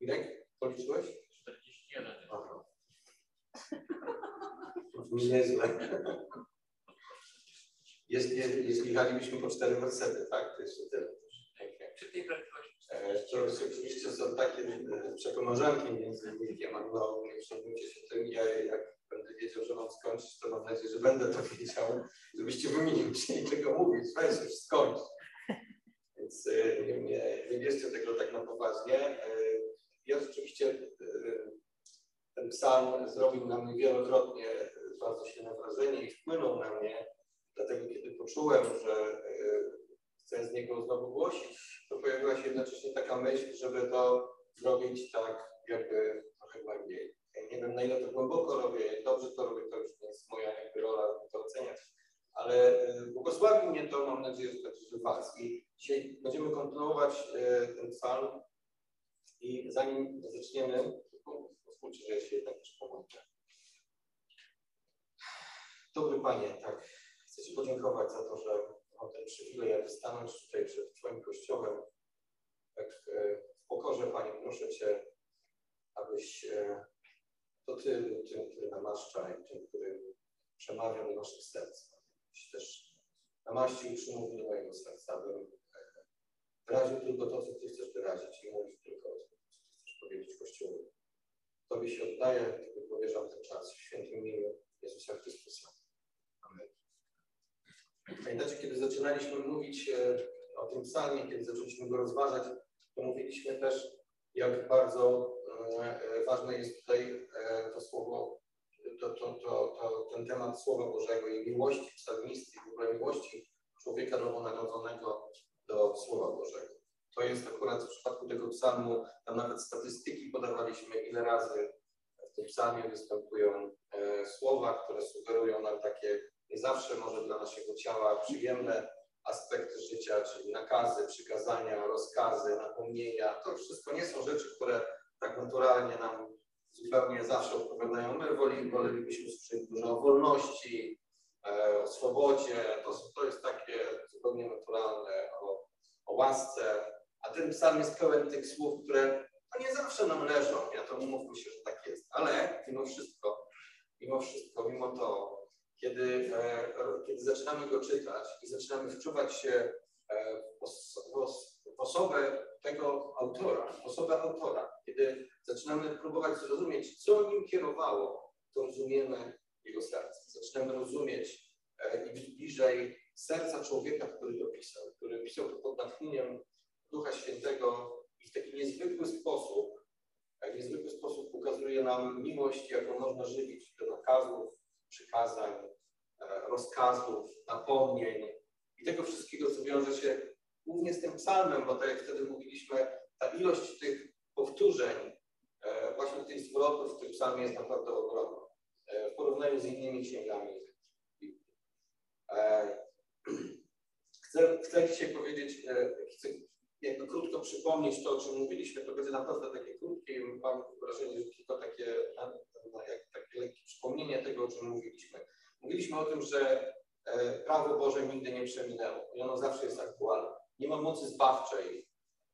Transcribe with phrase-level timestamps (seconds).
[0.00, 1.06] Mirek, policzyłeś?
[1.42, 2.12] 41.
[2.30, 2.64] Aha.
[4.94, 5.68] Brzmi nieźle.
[8.08, 8.36] Jeśli,
[8.68, 10.56] jeśli jechalibyśmy po cztery wersety, tak?
[10.56, 11.08] To jeszcze tyle.
[11.54, 11.94] Okay.
[11.96, 12.86] Przy tej prędkości.
[12.90, 17.22] E, To oczywiście są takie e, przekomarzanki między wujkiem a mną.
[17.26, 18.26] Nie przejmujcie się tym.
[18.26, 18.80] Ja jak
[19.10, 22.04] będę wiedział, że mam skończyć, to mam nadzieję, że będę to wiedział,
[22.38, 24.04] żebyście wy mi nie musieli tego mówić.
[24.16, 24.98] Weź już skończ.
[26.16, 29.18] Więc e, nie, nie, nie bierzcie tego tak na poważnie.
[30.10, 30.76] Ja rzeczywiście e,
[32.34, 34.46] ten psalm zrobił na mnie wielokrotnie
[35.00, 37.06] bardzo silne wrażenie i wpłynął na mnie.
[37.56, 39.20] Dlatego, kiedy poczułem, że e,
[40.18, 45.50] chcę z niego znowu głosić, to pojawiła się jednocześnie taka myśl, żeby to zrobić tak
[45.68, 47.14] jakby trochę głębiej.
[47.50, 50.30] Nie wiem, na ile to głęboko robię, jak dobrze to robię, to już nie jest
[50.30, 51.78] moja jakby rola to oceniać,
[52.32, 55.40] ale e, błogosławi mnie to, mam nadzieję, że także Was.
[55.40, 57.32] I dzisiaj będziemy kontynuować
[57.76, 58.40] ten psalm
[59.40, 61.02] i zanim zaczniemy,
[61.64, 63.20] pozwólcie, że ja się jednak też pomodlę.
[65.94, 66.84] Dobry Panie, tak,
[67.26, 68.50] chcę Ci podziękować za to, że
[69.00, 71.82] mam ten przywilej, aby stanąć tutaj przed Twoim Kościołem.
[72.74, 75.06] Tak e, w pokorze, Panie, proszę Cię,
[75.94, 76.84] abyś e,
[77.66, 80.14] to Ty był tym, który namaszcza i tym, który
[80.56, 81.92] przemawia do naszych serc.
[82.28, 82.94] Abyś też
[83.46, 86.04] namaścił i przymówił do mojego serca, abym e,
[86.68, 89.29] wyraził tylko to, co Ty chcesz wyrazić i mówił tylko to, co
[90.10, 90.84] Ty chcesz powiedzieć Kościołowi.
[91.68, 94.48] Tobie się oddaję, Tobie powierzam ten czas w świętym imieniu
[94.82, 95.68] Jezusa Chrystusa.
[96.50, 96.68] Amen.
[98.24, 100.18] Pamiętacie, kiedy zaczynaliśmy mówić e,
[100.56, 102.42] o tym psalmie, kiedy zaczęliśmy go rozważać,
[102.94, 103.88] to mówiliśmy też,
[104.34, 105.34] jak bardzo
[105.80, 107.26] e, e, ważne jest tutaj
[107.74, 108.40] to słowo,
[109.00, 113.50] to, to, to, ten temat Słowa Bożego i miłości psalmisty, w ogóle miłości
[113.82, 115.30] człowieka nowonarodzonego
[115.68, 116.79] do Słowa Bożego.
[117.16, 121.72] To jest akurat w przypadku tego psalmu, tam nawet statystyki podawaliśmy, ile razy
[122.32, 127.74] w tym psalmie występują e, słowa, które sugerują nam takie nie zawsze może dla naszego
[127.74, 128.88] ciała przyjemne
[129.24, 133.34] aspekty życia, czyli nakazy, przykazania, rozkazy, napomnienia.
[133.34, 134.80] To wszystko nie są rzeczy, które
[135.20, 136.38] tak naturalnie nam
[136.72, 138.18] zupełnie zawsze odpowiadają.
[138.18, 141.00] My woli, wolelibyśmy słyszeć dużo o wolności,
[141.46, 142.64] e, o swobodzie.
[142.84, 143.78] To, to jest takie
[144.12, 145.66] zupełnie naturalne, o,
[146.06, 146.84] o łasce.
[147.22, 150.56] A ten psalm jest pełen tych słów, które no nie zawsze nam leżą.
[150.74, 152.06] Ja to umówmy się, że tak jest.
[152.10, 153.48] Ale mimo wszystko,
[154.00, 155.40] mimo wszystko, mimo to,
[155.80, 156.74] kiedy, e,
[157.06, 159.72] kiedy zaczynamy go czytać i zaczynamy wczuwać się
[160.08, 166.38] e, w, os, w, os, w osobę tego autora, w osobę autora, kiedy zaczynamy próbować
[166.38, 170.20] zrozumieć, co nim kierowało, to rozumiemy jego serce.
[170.26, 171.52] Zaczynamy rozumieć
[171.84, 176.40] e, i być bliżej serca człowieka, który to pisał, który pisał pod natchnieniem
[176.90, 179.80] Ducha Świętego i w taki niezwykły sposób,
[180.52, 184.54] w niezwykły sposób ukazuje nam miłość, jaką można żywić do nakazów,
[184.88, 185.52] przykazań,
[186.20, 188.28] e, rozkazów, napomnień
[188.78, 190.20] i tego wszystkiego, co wiąże się
[190.66, 192.86] głównie z tym psalmem, bo tak jak wtedy mówiliśmy,
[193.18, 195.12] ta ilość tych powtórzeń,
[195.62, 198.38] e, właśnie tych zwrotów w tym psalmie jest naprawdę ogromna
[198.86, 200.60] e, w porównaniu z innymi księgami.
[204.24, 205.66] Chcę, chcę dzisiaj powiedzieć,
[206.12, 206.28] chcę
[206.82, 211.18] jakby krótko przypomnieć to, o czym mówiliśmy, to będzie naprawdę takie krótkie i mam wrażenie,
[211.18, 211.84] że tylko takie,
[212.88, 215.26] jak, takie lekkie przypomnienie tego, o czym mówiliśmy.
[215.60, 216.72] Mówiliśmy o tym, że
[217.04, 220.30] e, prawo Boże nigdy nie przeminęło i ono zawsze jest aktualne.
[220.58, 221.88] Nie ma mocy zbawczej.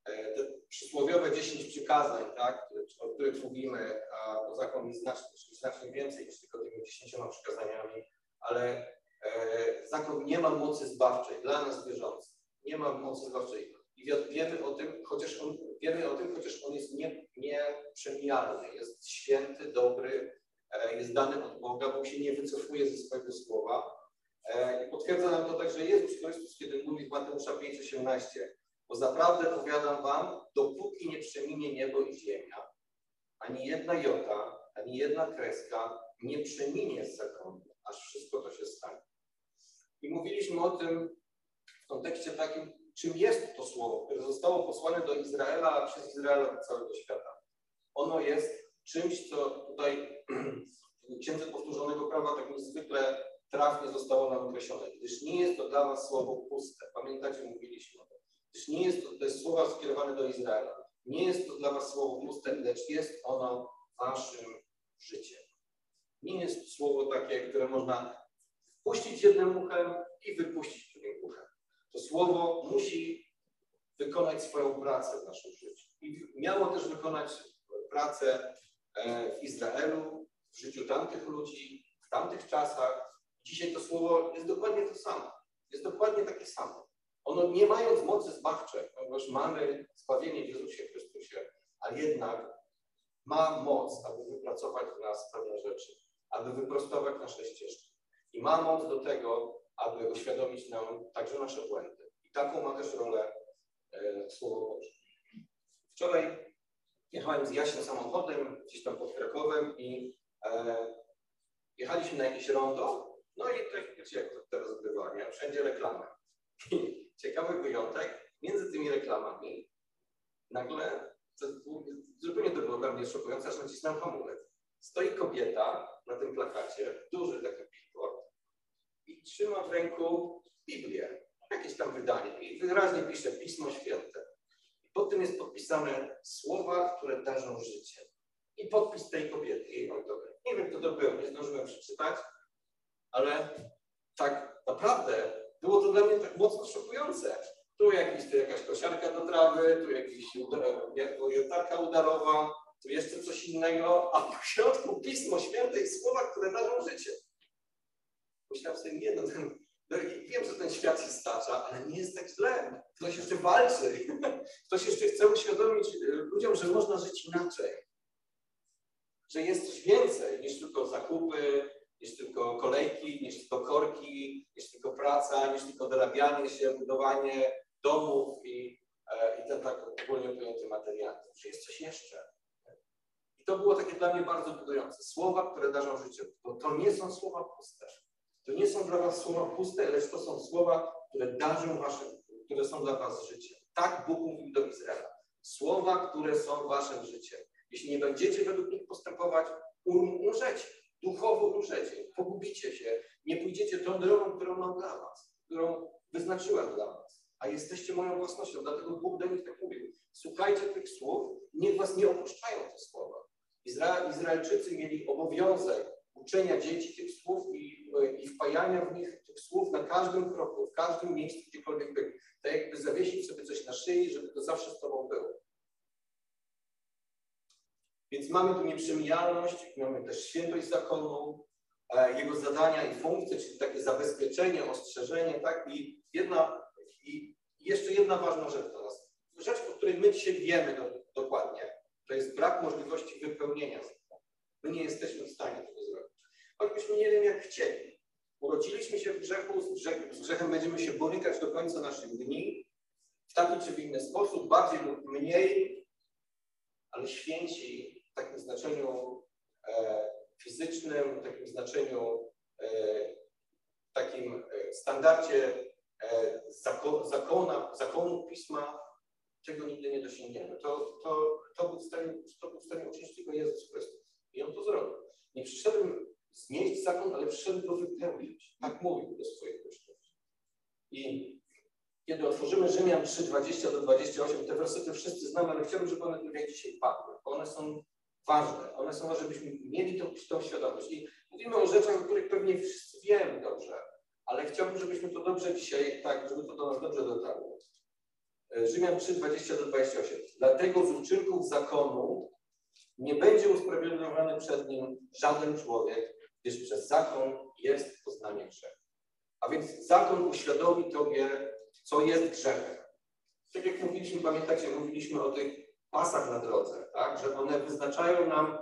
[0.05, 2.71] E, te przysłowiowe 10 przykazań, tak,
[3.01, 8.03] o których mówimy, a bo zakon jest znacznie, znacznie więcej niż tylko tymi 10 przykazaniami,
[8.41, 8.87] ale
[9.23, 12.37] e, zakon nie ma mocy zbawczej dla nas wierzących.
[12.65, 13.76] Nie ma mocy zbawczej
[14.31, 17.27] wiemy o tym, chociaż on, wiemy o tym, chociaż on jest nie,
[18.75, 20.41] jest święty, dobry,
[20.71, 23.83] e, jest dany od Boga, Bóg się nie wycofuje ze swojego słowa.
[24.45, 28.25] E, I potwierdza nam to także Jezus Chrystus, kiedy mówi w Mateusza 5,18,
[28.89, 32.57] bo zaprawdę powiadam wam, dopóki nie przeminie niebo i ziemia,
[33.39, 39.01] ani jedna jota, ani jedna kreska nie przeminie z zakonu, aż wszystko to się stanie.
[40.03, 41.17] I mówiliśmy o tym
[41.85, 46.55] w kontekście takim, czym jest to słowo, które zostało posłane do Izraela, a przez Izraela
[46.55, 47.31] do całego świata.
[47.95, 50.23] Ono jest czymś, co tutaj
[51.09, 55.85] w Księdze Powtórzonego Prawa tak niezwykle trafnie zostało nam określone, gdyż nie jest to dla
[55.85, 56.87] was słowo puste.
[56.95, 58.19] Pamiętacie, mówiliśmy o tym.
[58.51, 60.85] Gdyż nie jest to, to jest słowa skierowane do Izraela.
[61.07, 63.71] Nie jest to dla was słowo puste, lecz jest ono
[64.01, 64.45] waszym
[64.99, 65.43] życiem.
[66.23, 68.27] Nie jest słowo takie, które można
[68.81, 69.95] wpuścić jednym uchem
[70.27, 70.96] i wypuścić.
[71.97, 73.31] To słowo musi
[73.99, 75.89] wykonać swoją pracę w naszym życiu.
[76.01, 77.33] I miało też wykonać
[77.91, 78.55] pracę
[78.97, 83.21] e, w Izraelu, w życiu tamtych ludzi, w tamtych czasach.
[83.45, 85.31] Dzisiaj to słowo jest dokładnie to samo.
[85.73, 86.89] Jest dokładnie takie samo.
[87.25, 91.47] Ono nie mając mocy zbawczej, ponieważ mamy zbawienie w Jezusie Chrystusie,
[91.81, 92.59] ale jednak
[93.25, 95.93] ma moc, aby wypracować w nas pewne rzeczy,
[96.31, 97.89] aby wyprostować nasze ścieżki.
[98.33, 102.11] I ma moc do tego, aby uświadomić nam także nasze błędy.
[102.25, 103.33] I taką ma też rolę
[103.93, 104.91] e, Słowo Boże.
[105.95, 106.53] Wczoraj
[107.13, 110.77] jechałem z Jasiem samochodem gdzieś tam pod Krakowem i e,
[111.79, 115.31] jechaliśmy na jakieś rondo, no i tak wiecie, jak to teraz bywa, nie?
[115.31, 116.07] Wszędzie reklamy.
[117.23, 119.71] Ciekawy wyjątek, między tymi reklamami
[120.51, 121.47] nagle, to
[122.19, 124.39] zupełnie to było dla mnie szokujące, aż nacisnąłem hamulec.
[124.81, 128.16] Stoi kobieta na tym plakacie, duży taki billboard
[129.07, 134.27] i trzyma w ręku Biblię, jakieś tam wydanie i wyraźnie pisze Pismo Święte.
[134.85, 138.01] I pod tym jest podpisane słowa, które darzą życie.
[138.57, 139.93] I podpis tej kobiety, jej.
[140.47, 142.17] Nie wiem, kto to był, nie zdążyłem przeczytać,
[143.11, 143.51] ale
[144.17, 145.33] tak naprawdę
[145.63, 147.39] było to dla mnie tak mocno szokujące.
[147.79, 150.25] Tu, jakiś, tu jakaś kosiarka do trawy, tu jakiś
[151.31, 156.91] jotarka udarowa, tu jeszcze coś innego, a w środku Pismo Święte i słowa, które darzą
[156.91, 157.11] życie.
[158.51, 159.99] Myślałem sobie, nie no, ten, no
[160.29, 162.83] wiem, że ten świat się stacza, ale nie jest tak źle.
[162.97, 164.07] Ktoś jeszcze walczy.
[164.67, 167.73] Ktoś jeszcze chce uświadomić y, ludziom, że można żyć inaczej.
[169.29, 171.71] Że jest coś więcej niż tylko zakupy,
[172.01, 177.53] niż tylko kolejki, niż tylko korki, niż tylko praca, niż tylko dorabianie się, budowanie
[177.83, 178.81] domów i,
[179.13, 181.35] e, i ten tak ogólnie pojęty materializm.
[181.35, 182.17] Że jest coś jeszcze.
[183.41, 185.03] I to było takie dla mnie bardzo budujące.
[185.03, 187.87] Słowa, które darzą życie, bo to nie są słowa puste.
[188.47, 192.09] To nie są dla was słowa puste, lecz to są słowa, które darzą waszym,
[192.45, 193.59] które są dla was życiem.
[193.75, 195.17] Tak Bóg mówił do Izraela.
[195.43, 197.41] Słowa, które są waszym życiem.
[197.71, 199.47] Jeśli nie będziecie według nich postępować,
[199.85, 200.67] um, umrzecie
[201.03, 206.87] duchowo umrzecie, pogubicie się, nie pójdziecie tą drogą, którą mam dla was, którą wyznaczyłem dla
[206.87, 209.93] was, a jesteście moją własnością, dlatego Bóg do nich tak mówił.
[210.13, 213.17] Słuchajcie tych słów, niech was nie opuszczają te słowa.
[213.65, 219.73] Izra Izraelczycy mieli obowiązek uczenia dzieci tych słów i, i wpajania w nich tych słów
[219.73, 222.13] na każdym kroku, w każdym miejscu, gdziekolwiek byli.
[222.43, 225.41] Tak jakby zawiesić sobie coś na szyi, żeby to zawsze z tobą było.
[228.13, 231.47] Więc mamy tu nieprzemijalność, mamy też świętość zakonu,
[231.95, 235.69] e, jego zadania i funkcje, czyli takie zabezpieczenie, ostrzeżenie, tak?
[235.75, 236.63] I jedna,
[237.05, 239.11] i jeszcze jedna ważna rzecz dla nas.
[239.37, 241.77] Rzecz, o której my dzisiaj wiemy do, dokładnie,
[242.09, 243.81] to jest brak możliwości wypełnienia.
[244.63, 246.06] My nie jesteśmy w stanie tego zrobić.
[246.59, 248.01] Choćbyśmy nie wiem, jak chcieli.
[248.41, 252.67] Urodziliśmy się w grzechu, z, grzech, z grzechem będziemy się borykać do końca naszych dni,
[253.29, 255.87] w taki czy w inny sposób, bardziej lub mniej,
[256.91, 259.23] ale święci w takim znaczeniu
[259.69, 260.05] e,
[260.43, 262.69] fizycznym, w takim znaczeniu, e,
[263.91, 265.71] w takim e, standardzie
[266.03, 268.81] e, zakon, zakona, zakonu pisma,
[269.43, 270.57] czego nigdy nie dosięgniemy.
[270.57, 274.01] To, to, to, był w stanie, to stanie uczynić tylko Jezus Chrystus.
[274.33, 274.93] I On to zrobił.
[275.35, 278.57] Nie przyszedłem znieść zakon, ale przyszedłem go wypełnić.
[278.61, 279.99] Tak mówił do swoich uczniów.
[280.91, 281.37] I
[282.07, 286.19] kiedy otworzymy Rzymian 3, 20 do 28, te wersety wszyscy znamy, ale chciałbym, żeby one
[286.19, 287.83] tutaj dzisiaj padły, bo one są
[288.27, 288.75] ważne.
[288.75, 290.91] One są żebyśmy mieli tą, tą świadomość.
[290.91, 293.79] I mówimy o rzeczach, o których pewnie wszyscy wiemy dobrze,
[294.27, 297.59] ale chciałbym, żebyśmy to dobrze dzisiaj, tak, żeby to do nas dobrze dotarło.
[298.57, 300.19] E, Rzymian 3, 20 do 28.
[300.39, 302.33] Dlatego z uczynków zakonu
[302.99, 306.16] nie będzie usprawiedliwiony przed nim żaden człowiek,
[306.47, 308.77] gdyż przez zakon jest poznanie grzechu.
[309.41, 312.77] A więc zakon uświadomi Tobie, co jest grzechem.
[313.53, 315.55] Tak jak mówiliśmy, pamiętacie, mówiliśmy o tych
[315.91, 317.19] pasach na drodze, tak?
[317.19, 318.59] że one wyznaczają nam,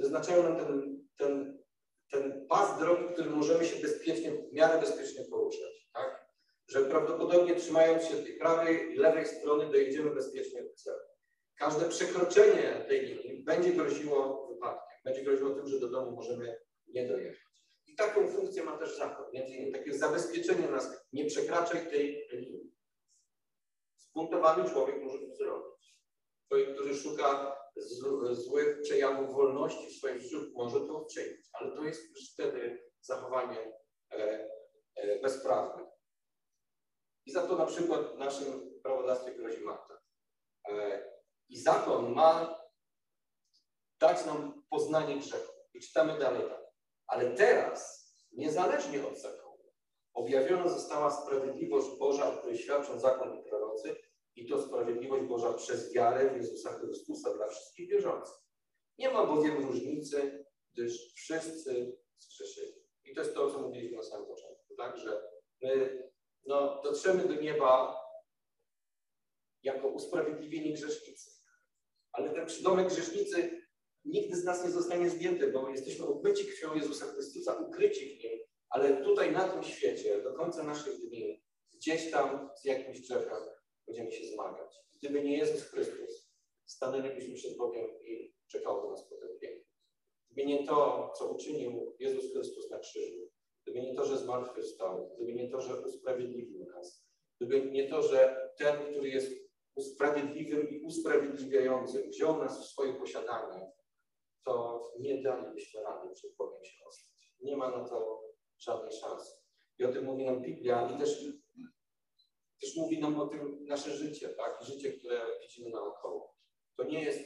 [0.00, 1.62] wyznaczają nam ten, ten,
[2.10, 5.88] ten pas drogi, który możemy się bezpiecznie, w miarę bezpiecznie poruszać.
[5.92, 6.28] Tak?
[6.66, 10.98] Że prawdopodobnie trzymając się tej prawej i lewej strony dojedziemy bezpiecznie do celu.
[11.56, 17.08] Każde przekroczenie tej linii będzie groziło wypadkiem, będzie groziło tym, że do domu możemy nie
[17.08, 17.64] dojechać.
[17.86, 22.72] I taką funkcję ma też zakon, między innymi takie zabezpieczenie nas, nie przekraczaj tej linii
[24.18, 25.98] zbuntowany człowiek może to zrobić.
[26.48, 27.56] Człowiek, który szuka
[28.30, 33.72] złych przejawów wolności w swoim życiu, może to uczynić, ale to jest już wtedy zachowanie
[34.12, 34.48] e,
[34.96, 35.90] e, bezprawne.
[37.26, 39.98] I za to na przykład w naszym prawodawstwie grozi Marta.
[40.68, 41.04] E,
[41.48, 42.58] I zakon ma
[44.00, 45.52] dać nam poznanie grzechu.
[45.74, 46.62] I czytamy dalej tak.
[47.06, 49.72] Ale teraz, niezależnie od zakonu,
[50.14, 53.96] objawiona została sprawiedliwość Boża, o której świadczą zakon i prorocy,
[54.36, 58.36] I to sprawiedliwość Boża przez wiarę w Jezusa Chrystusa dla wszystkich wierzących.
[58.98, 62.72] Nie ma bowiem różnicy, gdyż wszyscy zgrzeszyli.
[63.04, 64.96] I to jest to, co mówiliśmy na samym początku, tak?
[64.96, 65.22] Że
[65.62, 66.02] my
[66.46, 67.96] no, dotrzemy do nieba
[69.62, 71.30] jako usprawiedliwieni grzesznicy.
[72.12, 73.57] Ale ten przydomek grzesznicy
[74.08, 78.38] nigdy z nas nie zostanie zdjęty, bo jesteśmy obmyci krwią Jezusa Chrystusa, ukryci w Nim,
[78.70, 81.42] ale tutaj na tym świecie, do końca naszych dni,
[81.74, 83.42] gdzieś tam z jakimś grzechem
[83.86, 84.76] będziemy się zmagać.
[84.94, 86.30] Gdyby nie Jezus Chrystus,
[86.66, 89.64] stanęlibyśmy przed Bogiem i czekało nas potępienie.
[90.30, 93.30] Gdyby nie to, co uczynił Jezus Chrystus na krzyżu,
[93.62, 97.06] gdyby nie to, że zmartwychwstał, gdyby nie to, że usprawiedliwił nas,
[97.40, 99.32] gdyby nie to, że ten, który jest
[99.74, 103.72] usprawiedliwym i usprawiedliwiającym, wziął nas w swoje posiadanie,
[104.48, 107.32] to nie dalibyśmy rady przed Bogiem się ostać.
[107.40, 108.22] Nie ma na to
[108.58, 109.32] żadnej szansy.
[109.78, 111.24] I o tym mówi nam Biblia i też,
[112.60, 114.62] też mówi nam o tym nasze życie, tak?
[114.62, 116.34] Życie, które widzimy naokoło.
[116.76, 117.20] To nie jest,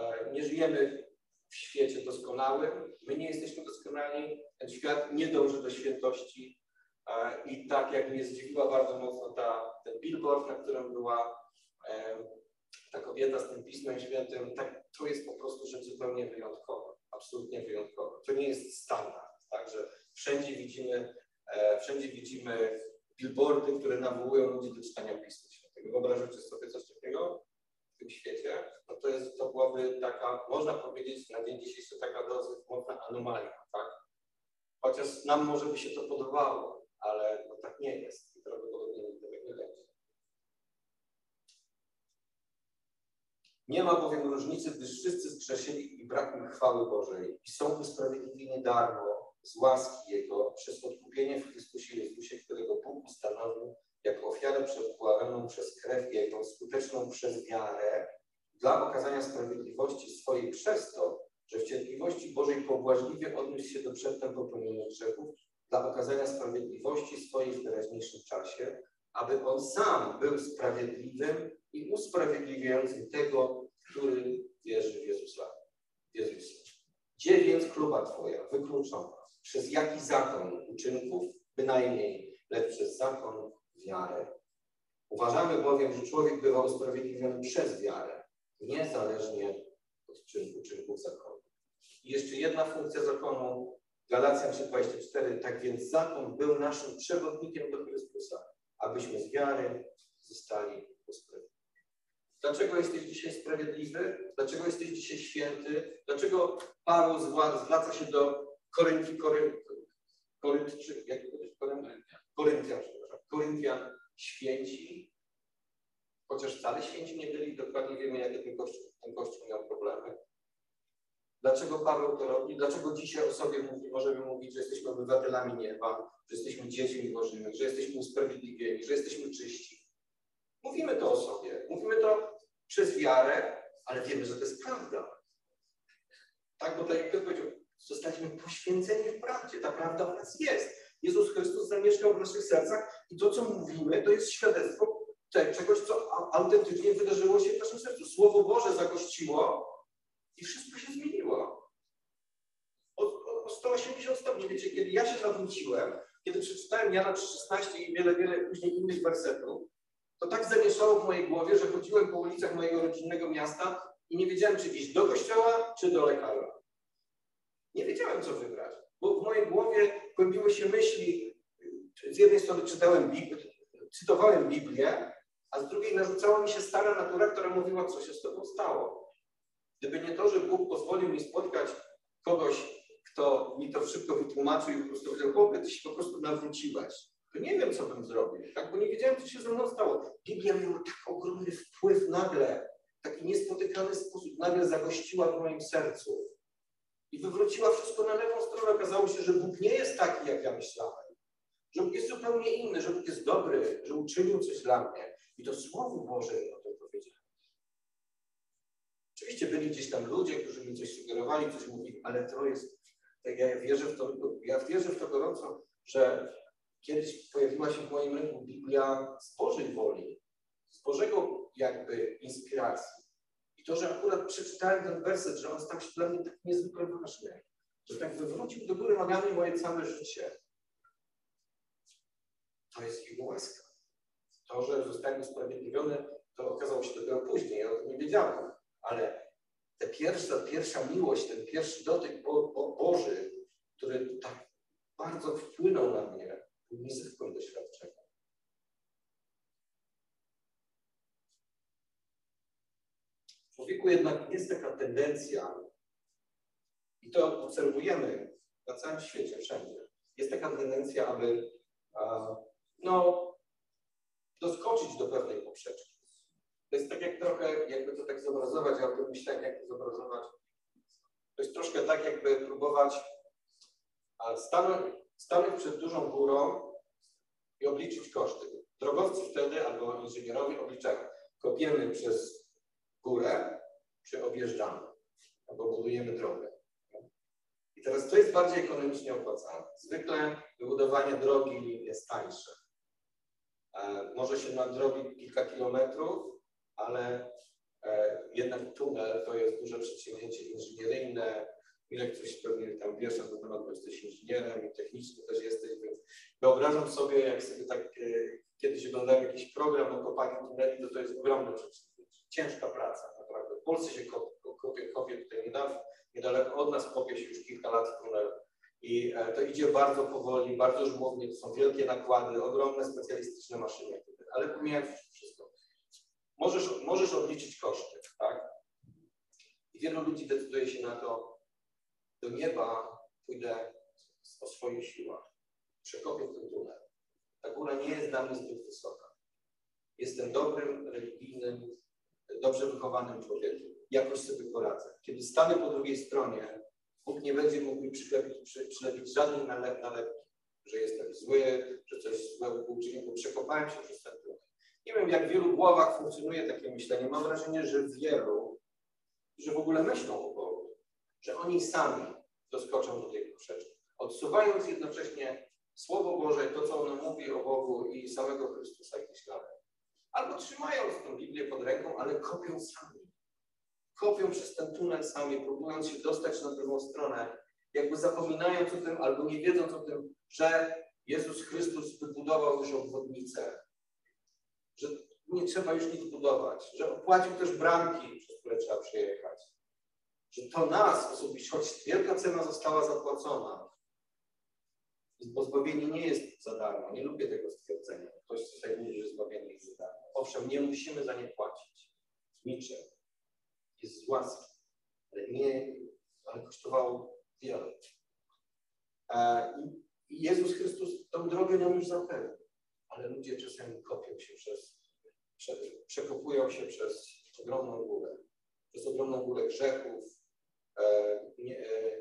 [0.00, 1.10] e, nie żyjemy
[1.48, 6.60] w świecie doskonałym, my nie jesteśmy doskonali, ten świat nie dąży do świętości
[7.06, 11.40] e, i tak jak mnie zdziwiła bardzo mocno ta, ten billboard, na którym była
[11.88, 12.18] e,
[12.92, 17.62] ta kobieta z tym Pismem Świętym, tak, to jest po prostu rzecz zupełnie wyjątkowa, absolutnie
[17.62, 18.20] wyjątkowa.
[18.26, 21.14] To nie jest standard, tak, że wszędzie widzimy,
[21.52, 22.80] e, wszędzie widzimy
[23.16, 25.90] billboardy, które nawołują ludzi do czytania Pisma Świętego.
[25.90, 27.44] Wyobrażacie sobie coś takiego
[27.94, 28.72] w tym świecie?
[28.88, 33.52] No to jest, to byłaby taka, można powiedzieć na dzień dzisiejszy taka dosyć mocna anomalia,
[33.72, 33.86] tak?
[34.82, 39.20] Chociaż nam może by się to podobało, ale no tak nie jest i prawdopodobnie nigdy
[39.20, 39.80] tak nie będzie.
[43.70, 48.62] Nie ma bowiem różnicy, gdyż wszyscy zgrzeszyli i brak im chwały Bożej i są usprawiedliwieni
[48.62, 53.74] darmo z łaski Jego przez odkupienie w Chrystusie Jezusie, którego Bóg ustanowił
[54.04, 58.08] jako ofiarę przebłaganą przez krew Jego, skuteczną przez wiarę,
[58.60, 64.34] dla okazania sprawiedliwości swojej przez to, że w cierpliwości Bożej pobłażliwie odniósł się do przedtem
[64.34, 65.34] popełnionych grzechów,
[65.70, 68.82] dla okazania sprawiedliwości swojej w teraźniejszym czasie,
[69.12, 75.42] aby On sam był sprawiedliwym i usprawiedliwiającym tego, który wierzy w Jezusa.
[76.14, 76.54] Jezusa.
[77.18, 79.12] Gdzie więc kluba Twoja wykluczona?
[79.42, 81.22] Przez jaki zakon uczynków?
[81.56, 83.52] Bynajmniej, lecz przez zakon
[83.86, 84.26] wiary.
[85.08, 88.24] Uważamy bowiem, że człowiek bywa usprawiedliwiony przez wiarę,
[88.60, 89.50] niezależnie
[90.08, 90.16] od
[90.56, 91.40] uczynków zakonu.
[92.04, 95.40] I jeszcze jedna funkcja zakonu, Galacjan 3,24.
[95.42, 98.38] Tak więc zakon był naszym przewodnikiem do Chrystusa,
[98.80, 99.84] abyśmy z wiary
[100.22, 101.50] zostali usprawiedliwieni.
[102.42, 104.32] Dlaczego jesteś dzisiaj sprawiedliwy?
[104.36, 106.02] Dlaczego jesteś dzisiaj święty?
[106.06, 109.64] Dlaczego Paweł zwraca się do Korynti, Kory,
[110.40, 111.20] Koryntczyk, jak
[111.58, 112.82] Koryntian, Koryntian,
[113.30, 115.14] Koryntian święci,
[116.28, 120.18] chociaż wcale święci nie byli, dokładnie wiemy, jakie ten kościół, ten kościół miał problemy.
[121.42, 122.56] Dlaczego Paweł to robi?
[122.56, 127.56] Dlaczego dzisiaj o sobie mówi, możemy mówić, że jesteśmy obywatelami nieba, że jesteśmy dziećmi Bożymi,
[127.56, 129.86] że jesteśmy usprawiedliwieni, że jesteśmy czyści?
[130.62, 131.66] Mówimy to o sobie.
[131.70, 135.20] Mówimy to przez wiarę, ale wiemy, że to jest prawda.
[136.58, 137.46] Tak, bo tak jak Piotr powiedział,
[137.78, 139.60] zostaliśmy poświęceni w prawdzie.
[139.60, 140.80] Ta prawda w nas jest.
[141.02, 145.00] Jezus Chrystus zamieszkał w naszych sercach i to, co mówimy, to jest świadectwo
[145.32, 148.04] czegoś, co autentycznie wydarzyło się w naszym sercu.
[148.04, 149.70] Słowo Boże zagościło
[150.36, 151.19] i wszystko się zmieniło.
[153.70, 154.48] O, o, o 180 stopni.
[154.48, 155.92] Wiecie, kiedy ja się nawróciłem,
[156.24, 159.62] kiedy przeczytałem Jana 3,16 i wiele, wiele później innych wersetów,
[160.18, 164.26] to tak zamieszało w mojej głowie, że chodziłem po ulicach mojego rodzinnego miasta i nie
[164.26, 166.60] wiedziałem, czy iść do kościoła, czy do lekarza.
[167.74, 171.40] Nie wiedziałem, co wybrać, bo w mojej głowie kłębiły się myśli.
[172.10, 173.52] Z jednej strony czytałem Biblię,
[173.92, 175.12] cytowałem Biblię,
[175.50, 179.14] a z drugiej narzucała mi się stara natura, która mówiła, co się z tobą stało.
[179.80, 181.68] Gdyby nie to, że Bóg pozwolił mi spotkać
[182.24, 186.20] kogoś, kto mi to szybko wytłumaczył i po prostu powiedział, chłopie, ty się po prostu
[186.20, 186.94] nawróciłeś,
[187.32, 188.70] to nie wiem, co bym zrobił, tak?
[188.70, 190.18] bo nie wiedziałem, co się ze mną stało.
[190.26, 192.68] Biblia miała tak ogromny wpływ nagle,
[193.02, 196.30] taki niespotykany sposób, nagle zagościła w moim sercu
[197.12, 198.76] i wywróciła wszystko na lewą stronę.
[198.76, 201.14] Okazało się, że Bóg nie jest taki, jak ja myślałem.
[201.72, 205.14] Że Bóg jest zupełnie inny, że Bóg jest dobry, że uczynił coś dla mnie.
[205.38, 207.16] I to Słowo Boże o tym powiedziało.
[209.16, 212.79] Oczywiście byli gdzieś tam ludzie, którzy mi coś sugerowali, coś mówili, ale to jest,
[213.24, 216.32] tak ja wierzę w to, ja wierzę w to gorąco, że
[216.80, 220.22] kiedyś pojawiła się w moim ręku Biblia z Bożej woli,
[220.68, 223.04] z Bożego jakby inspiracji.
[223.56, 226.86] I to, że akurat przeczytałem ten werset, że on stał się dla mnie tak niezwykle
[226.86, 227.44] ważny,
[227.90, 230.30] że tak wywrócił do góry nogami moje całe życie.
[232.74, 233.62] To jest Jego łaska.
[234.48, 238.50] To, że zostałem usprawiedliwiony, To okazało się dopiero później, ja o tym nie wiedziałem.
[238.82, 239.19] Ale
[239.80, 243.32] ta pierwsza, pierwsza miłość, ten pierwszy dotyk Bo, Bo, Boży,
[243.76, 244.50] który tak
[244.98, 248.04] bardzo wpłynął na mnie, był niezwykłym doświadczeniem.
[253.50, 255.54] W człowieku jednak jest taka tendencja,
[257.02, 259.88] i to obserwujemy na całym świecie, wszędzie.
[260.16, 261.52] Jest taka tendencja, aby
[262.78, 263.26] no,
[264.40, 265.89] doskoczyć do pewnej poprzeczki.
[266.70, 269.66] To jest tak jak trochę, jakby to tak zobrazować, ja o tym myślałem, jak to
[269.66, 270.24] zobrazować.
[271.36, 272.94] To jest troszkę tak, jakby próbować
[274.36, 276.70] stanąć, stanąć przed dużą górą
[277.60, 278.46] i obliczyć koszty.
[278.80, 281.08] Drogowcy wtedy albo inżynierowie obliczają.
[281.42, 282.46] Kopiemy przez
[283.02, 283.60] górę,
[284.02, 284.86] czy objeżdżamy,
[285.48, 286.52] albo budujemy drogę.
[287.76, 289.66] I teraz to jest bardziej ekonomicznie opłacalne.
[289.78, 292.50] Zwykle wybudowanie drogi jest tańsze.
[293.74, 296.29] E, może się nadrobi kilka kilometrów,
[296.86, 297.30] ale
[297.82, 301.46] e, jednak tunel to jest duże przedsięwzięcie inżynieryjne.
[301.90, 305.98] Ile ktoś pewnie tam wiesz na temat, bo jesteś inżynierem i techniczny też jesteś, więc
[306.42, 308.10] wyobrażam sobie, jak sobie tak e,
[308.60, 312.20] kiedyś oglądałem jakiś program o kopaniu tuneli, to to jest ogromne przedsięwzięcie.
[312.30, 313.56] Ciężka praca, naprawdę.
[313.60, 314.04] W Polsce się
[314.62, 315.80] kopie, kopie tutaj niedawno,
[316.14, 318.32] niedaleko od nas kopie się już kilka lat tunel
[318.82, 324.02] i e, to idzie bardzo powoli, bardzo żmownie, to są wielkie nakłady, ogromne specjalistyczne maszyny,
[324.32, 325.29] ale pomijając wszystko.
[326.40, 328.50] Możesz, możesz odliczyć koszty, tak?
[329.74, 331.40] I wielu ludzi decyduje się na to,
[332.22, 333.74] do nieba pójdę
[334.40, 335.24] o swoich siłach,
[335.82, 336.80] przekopię ten tunel.
[337.42, 339.04] Ta góra nie jest dla mnie zbyt wysoka.
[339.98, 341.76] Jestem dobrym, religijnym,
[342.42, 343.74] dobrze wychowanym człowiekiem.
[343.90, 344.98] Jakoś sobie poradzę.
[345.02, 346.60] Kiedy stanę po drugiej stronie,
[347.06, 350.20] Bóg nie będzie mógł mi przylepić, przy, przylepić żadnej nalepki,
[350.66, 351.40] że jestem zły,
[351.86, 354.19] że coś złego uczynił, bo przekopałem się przez ten.
[354.86, 357.08] Nie wiem, jak w wielu głowach funkcjonuje takie myślenie.
[357.08, 358.60] Mam wrażenie, że wielu,
[359.38, 360.76] że w ogóle myślą o Bogu,
[361.20, 362.14] że oni sami
[362.52, 363.70] doskoczą do tej poprzeczki.
[363.98, 369.56] Odsuwając jednocześnie Słowo Boże, to co ono mówi o Bogu i samego Chrystusa gdzieś dalej.
[370.12, 373.00] Albo trzymając tę Biblię pod ręką, ale kopią sami
[374.00, 377.36] kopią przez ten tunel sami, próbując się dostać na drugą stronę,
[377.74, 380.74] jakby zapominając o tym albo nie wiedząc o tym, że
[381.06, 383.58] Jezus Chrystus wybudował już obwodnicę,
[385.32, 389.40] nie trzeba już nic budować, że opłacił też bramki, przez które trzeba przejechać,
[390.30, 393.70] że to nas osobiście, choć wielka cena została zapłacona,
[395.26, 396.92] bo zbawienie nie jest za darmo.
[396.92, 398.10] Nie lubię tego stwierdzenia.
[398.24, 400.00] Ktoś tutaj mówi, że zbawienie jest za darmo.
[400.14, 401.90] Owszem, nie musimy za nie płacić.
[402.44, 402.76] Niczym
[403.82, 404.54] jest z łaski,
[405.12, 405.76] ale nie,
[406.24, 407.78] ale kosztowało wiele.
[410.08, 412.46] I Jezus Chrystus tą drogę nam już zapewnił,
[412.88, 414.79] ale ludzie czasami kopią się przez
[415.86, 417.06] przekopują się przez
[417.42, 418.16] ogromną górę,
[418.72, 420.04] przez ogromną górę grzechów,
[420.80, 422.00] e, nie, e,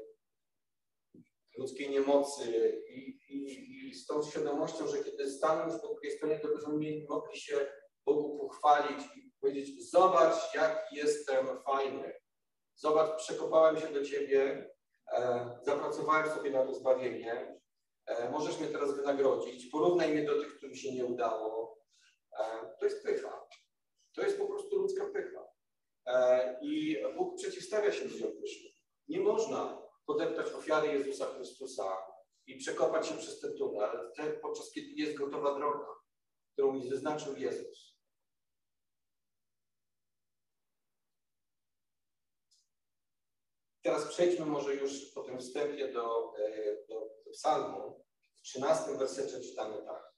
[1.58, 6.40] ludzkiej niemocy i, i, i z tą świadomością, że kiedy staną już po drugiej stronie,
[6.40, 7.68] to będą mogli się
[8.06, 12.14] Bogu pochwalić i powiedzieć, zobacz, jak jestem fajny.
[12.76, 14.70] Zobacz, przekopałem się do Ciebie,
[15.14, 17.60] e, zapracowałem sobie na to zbawienie.
[18.06, 19.66] E, możesz mnie teraz wynagrodzić.
[19.66, 21.59] Porównaj mnie do tych, którym się nie udało.
[22.80, 23.48] To jest pycha.
[24.16, 25.48] To jest po prostu ludzka pycha.
[26.06, 28.74] E, I Bóg przeciwstawia się ludziom pysznym.
[29.08, 31.98] Nie można podeptać ofiary Jezusa Chrystusa
[32.48, 34.12] i przekopać się przez ten tunel,
[34.42, 35.88] podczas kiedy jest gotowa droga,
[36.54, 38.00] którą mi wyznaczył Jezus.
[43.82, 48.06] Teraz przejdźmy może już po tym wstępie do, e, do, do psalmu.
[48.34, 50.14] W 13 wersecie czytamy tak.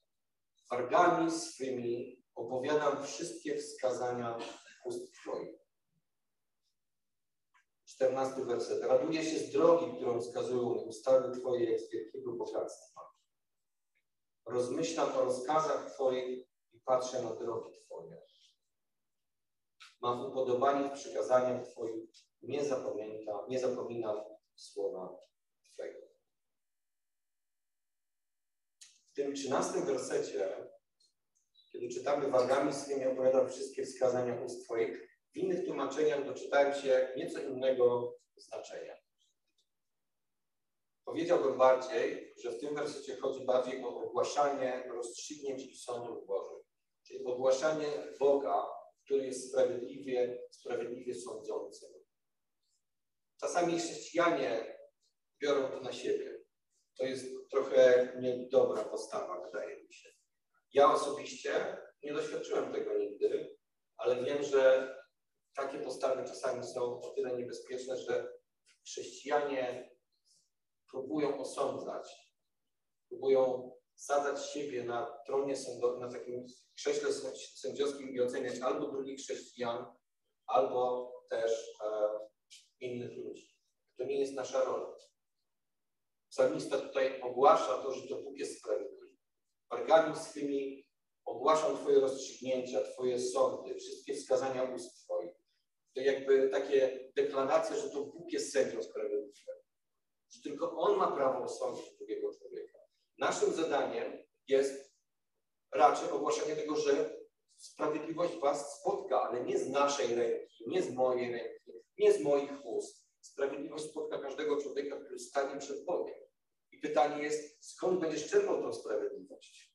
[0.71, 4.37] Wargami swymi opowiadam wszystkie wskazania
[4.85, 5.61] ust Twoich.
[7.85, 8.83] 14 werset.
[8.83, 13.01] Raduję się z drogi, którą wskazują ustawy Twoje z wielkiego bogactwa.
[14.45, 18.21] Rozmyślam o rozkazach Twoich i patrzę na drogi Twoje.
[20.01, 22.09] Mam upodobanie w przykazaniach Twoich
[22.41, 24.17] nie zapamięta, nie zapominam
[24.55, 25.19] słowa
[25.73, 26.07] Twego.
[28.79, 30.71] W tym trzynastym wersecie,
[31.71, 37.41] kiedy czytamy wagami swymi, opowiadam wszystkie wskazania ust Twoich, w innych tłumaczeniach doczytałem się nieco
[37.41, 38.95] innego znaczenia.
[41.05, 46.65] Powiedziałbym bardziej, że w tym wersecie chodzi bardziej o ogłaszanie rozstrzygnięć i sądów Bożych,
[47.03, 47.87] czyli ogłaszanie
[48.19, 48.65] Boga,
[49.05, 51.89] który jest sprawiedliwie, sprawiedliwie sądzącym.
[53.39, 54.77] Czasami chrześcijanie
[55.41, 56.41] biorą to na siebie.
[56.97, 60.09] To jest trochę niedobra postawa, wydaje mi się.
[60.73, 63.57] Ja osobiście nie doświadczyłem tego nigdy,
[63.97, 64.93] ale wiem, że
[65.55, 68.33] takie postawy czasami są o tyle niebezpieczne, że
[68.85, 69.91] chrześcijanie
[70.91, 72.35] próbują osądzać,
[73.09, 77.09] próbują sadzać siebie na tronie sądowym, na takim krześle
[77.55, 79.85] sędziowskim i oceniać albo drugich chrześcijan,
[80.47, 81.51] albo też
[81.83, 82.19] e,
[82.79, 83.55] innych ludzi.
[83.97, 84.95] To nie jest nasza rola.
[86.29, 89.00] Psalmista tutaj ogłasza to, że to Bóg jest sprawiedliwy.
[89.71, 90.87] Wargami swymi
[91.25, 95.31] ogłaszam Twoje rozstrzygnięcia, Twoje sądy, wszystkie wskazania ust Twoich.
[95.95, 99.55] To jakby takie deklaracje, że to Bóg jest sędzią sprawiedliwym.
[100.29, 102.79] Że tylko On ma prawo osądzić drugiego człowieka.
[103.17, 104.93] Naszym zadaniem jest
[105.73, 107.21] raczej ogłaszanie tego, że
[107.57, 112.65] sprawiedliwość Was spotka, ale nie z naszej ręki, nie z mojej ręki, nie z moich
[112.65, 113.07] ust.
[113.21, 116.20] Sprawiedliwość spotka każdego człowieka, który stanie przed Bogiem.
[116.81, 119.71] Pytanie jest, skąd będziesz czerpał tą sprawiedliwość?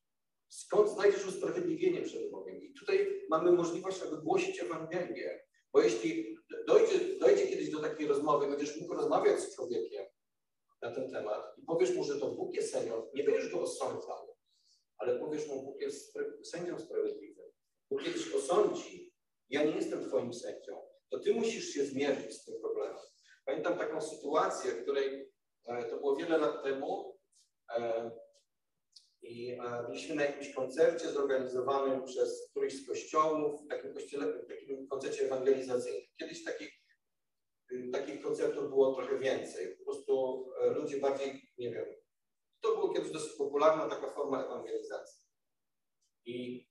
[0.48, 2.62] Skąd znajdziesz usprawiedliwienie przed Bogiem?
[2.62, 5.46] I tutaj mamy możliwość, aby głosić Ewangelię.
[5.72, 10.06] Bo jeśli dojdzie, dojdzie kiedyś do takiej rozmowy, będziesz mógł rozmawiać z człowiekiem
[10.82, 14.36] na ten temat i powiesz mu, że to Bóg jest sędzią, nie będziesz go osądzał,
[14.98, 17.46] ale powiesz mu, Bóg jest sędzią sprawiedliwym.
[17.90, 19.12] Bo kiedyś osądzi,
[19.48, 22.96] ja nie jestem Twoim sędzią, to Ty musisz się zmierzyć z tym problemem.
[23.44, 25.32] Pamiętam taką sytuację, w której
[25.66, 27.18] to było wiele lat temu
[27.76, 28.10] e,
[29.22, 34.48] i e, byliśmy na jakimś koncercie zorganizowanym przez któryś z kościołów, w takim, kościele, w
[34.48, 36.02] takim koncercie ewangelizacyjnym.
[36.20, 36.72] Kiedyś takich,
[37.72, 39.76] y, takich koncertów było trochę więcej.
[39.76, 41.86] Po prostu ludzie bardziej, nie wiem,
[42.60, 45.22] to było kiedyś dosyć popularna taka forma ewangelizacji.
[46.24, 46.66] I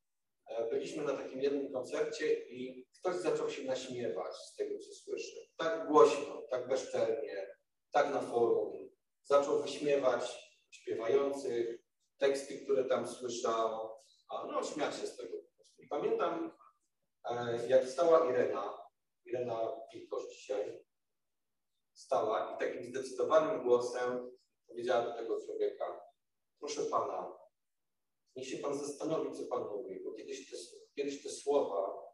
[0.72, 5.48] byliśmy na takim jednym koncercie i ktoś zaczął się naśmiewać z tego, co słyszy.
[5.58, 7.48] Tak głośno, tak bezczelnie,
[7.92, 8.85] tak na forum.
[9.26, 11.80] Zaczął wyśmiewać śpiewających,
[12.18, 13.96] teksty, które tam słyszał,
[14.30, 15.38] a no śmiać się z tego.
[15.78, 16.52] I pamiętam,
[17.30, 18.78] e, jak stała Irena,
[19.26, 20.86] Irena Wilkosz dzisiaj,
[21.94, 24.32] stała i takim zdecydowanym głosem
[24.68, 26.02] powiedziała do tego człowieka,
[26.60, 27.38] proszę pana,
[28.36, 30.58] niech się pan zastanowi, co pan mówi, bo kiedyś te,
[30.96, 32.06] kiedyś te słowa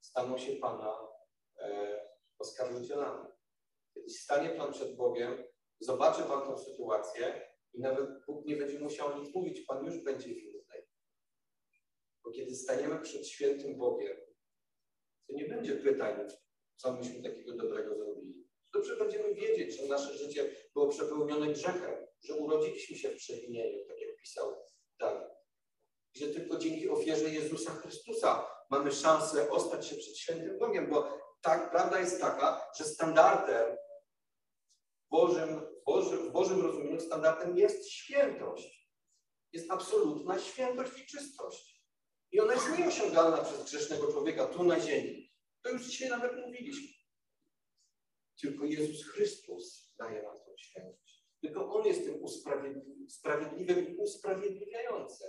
[0.00, 1.08] staną się Pana
[1.58, 2.00] e,
[2.38, 3.28] oskarżycielami.
[3.94, 5.44] Kiedyś stanie Pan przed Bogiem,
[5.80, 10.28] zobaczy Pan tą sytuację i nawet Bóg nie będzie musiał nic mówić, Pan już będzie
[10.28, 10.56] winny.
[12.24, 14.16] Bo kiedy staniemy przed świętym Bogiem,
[15.26, 16.28] to nie będzie pytań,
[16.76, 18.46] co myśmy takiego dobrego zrobili.
[18.74, 24.00] Dobrze będziemy wiedzieć, że nasze życie było przepełnione grzechem, że urodziliśmy się w przewinieniu, tak
[24.00, 24.54] jak pisał
[25.00, 25.28] Dawid.
[26.14, 31.70] Że tylko dzięki ofierze Jezusa Chrystusa mamy szansę ostać się przed świętym Bogiem, bo tak,
[31.70, 33.76] prawda jest taka, że standardem
[35.10, 38.90] Bożym, Bożym, w Bożym rozumieniu standardem jest świętość.
[39.52, 41.86] Jest absolutna świętość i czystość.
[42.32, 45.32] I ona jest nieosiągalna przez grzesznego człowieka tu na ziemi.
[45.62, 46.88] To już dzisiaj nawet mówiliśmy.
[48.40, 51.26] Tylko Jezus Chrystus daje nam tą świętość.
[51.40, 52.22] Tylko On jest tym
[53.06, 55.28] usprawiedliwym i usprawiedliwiającym.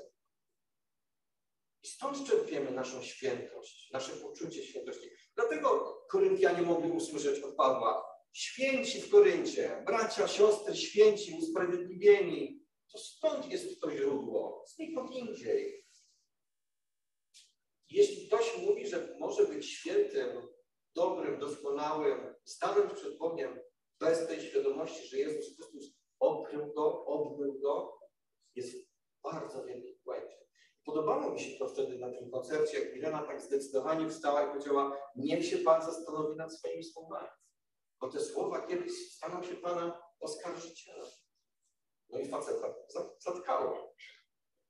[1.84, 5.10] I stąd czerpiemy naszą świętość, nasze poczucie świętości.
[5.36, 12.64] Dlatego Koryntianie mogli usłyszeć od Pawła, święci w Koryncie, bracia, siostry, święci, usprawiedliwieni.
[12.92, 15.86] To stąd jest to źródło, znikąd indziej.
[17.90, 20.48] Jeśli ktoś mówi, że może być świętym,
[20.96, 23.60] dobrym, doskonałym, stanąć przed Bogiem
[24.00, 28.00] bez tej świadomości, że Jezus Chrystus okrył go, obmył go,
[28.56, 28.76] jest
[29.24, 30.38] bardzo wielki błędzie.
[30.86, 35.12] Podobało mi się to wtedy na tym koncercie, jak Irena tak zdecydowanie wstała i powiedziała,
[35.16, 37.28] niech się Pan zastanowi nad swoimi słowami.
[38.02, 41.06] Bo te słowa kiedyś staną się Pana oskarżycielem.
[42.10, 42.76] No i faceta
[43.20, 43.96] zatkało.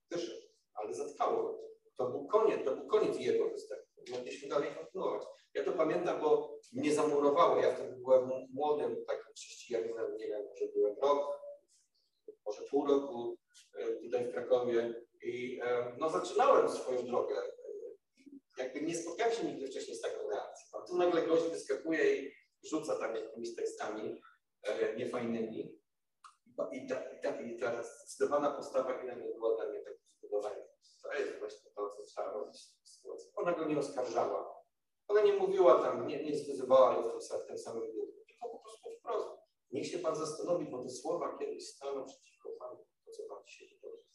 [0.10, 1.68] Też, ale zatkało.
[1.98, 3.86] To był koniec, to był koniec jego występu.
[4.12, 5.28] Mogliśmy dalej kontynuować.
[5.54, 7.58] Ja to pamiętam, bo mnie zamurowało.
[7.58, 11.40] Ja wtedy byłem młodym takim chrześcijaninem, nie wiem, może byłem rok,
[12.46, 13.38] może pół roku
[13.80, 17.36] e, tutaj w Krakowie i e, no, zaczynałem swoją drogę.
[18.58, 20.80] Jakby nie spotkałem się nigdy wcześniej z taką reakcją.
[20.80, 22.32] A tu nagle gość wyskakuje i
[22.70, 24.22] rzuca tam jakimiś tekstami
[24.64, 25.78] e, niefajnymi.
[26.72, 30.56] I ta, i, ta, I ta zdecydowana postawa Gina nie była dla mnie tak zbudowana.
[31.04, 33.32] To jest właśnie to, co trzeba robić w sytuacji.
[33.36, 34.58] Ona go nie oskarżała.
[35.08, 38.14] Ona nie mówiła tam, nie, nie zwyzywała go w tym, samym duchu.
[38.28, 39.30] Tylko po prostu wprost.
[39.72, 43.70] Niech się Pan zastanowi, bo te słowa kiedyś staną przeciwko Panu, to co Pan dzisiaj
[43.70, 44.08] wypowiedział.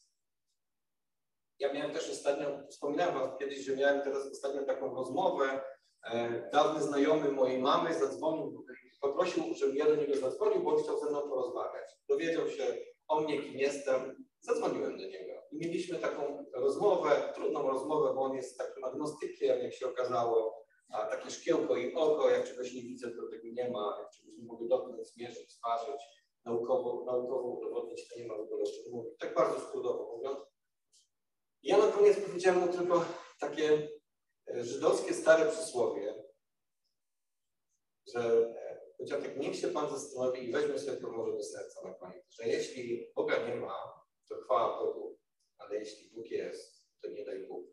[1.59, 5.65] Ja miałem też ostatnio, wspominałem Wam kiedyś, że miałem teraz ostatnio taką rozmowę.
[6.05, 8.67] E, dawny znajomy mojej mamy zadzwonił,
[9.01, 11.91] poprosił, żebym ja do niego zadzwonił, bo chciał ze mną porozmawiać.
[12.09, 12.77] Dowiedział się
[13.09, 14.25] o mnie, kim jestem.
[14.41, 19.75] Zadzwoniłem do niego i mieliśmy taką rozmowę, trudną rozmowę, bo on jest takim agnostykiem, jak
[19.75, 20.63] się okazało.
[20.89, 24.35] A takie szkiełko i oko, jak czegoś nie widzę, to tego nie ma, jak czegoś
[24.39, 26.03] nie mogę dotknąć, zmierzyć, zważyć,
[26.45, 29.19] naukowo, naukowo udowodnić, to nie ma w ogóle czym mówić.
[29.19, 30.39] Tak bardzo skrótowo mówiąc.
[31.63, 33.05] Ja na koniec powiedziałem mu tylko
[33.41, 33.89] takie
[34.61, 36.25] żydowskie stare przysłowie,
[38.15, 41.83] że e, powiedział tak, niech się Pan zastanowi i weźmie sobie to może do serca
[41.89, 45.19] na koniec, że jeśli Boga nie ma, to chwała Bogu,
[45.59, 47.67] ale jeśli Bóg jest, to nie daj Bóg.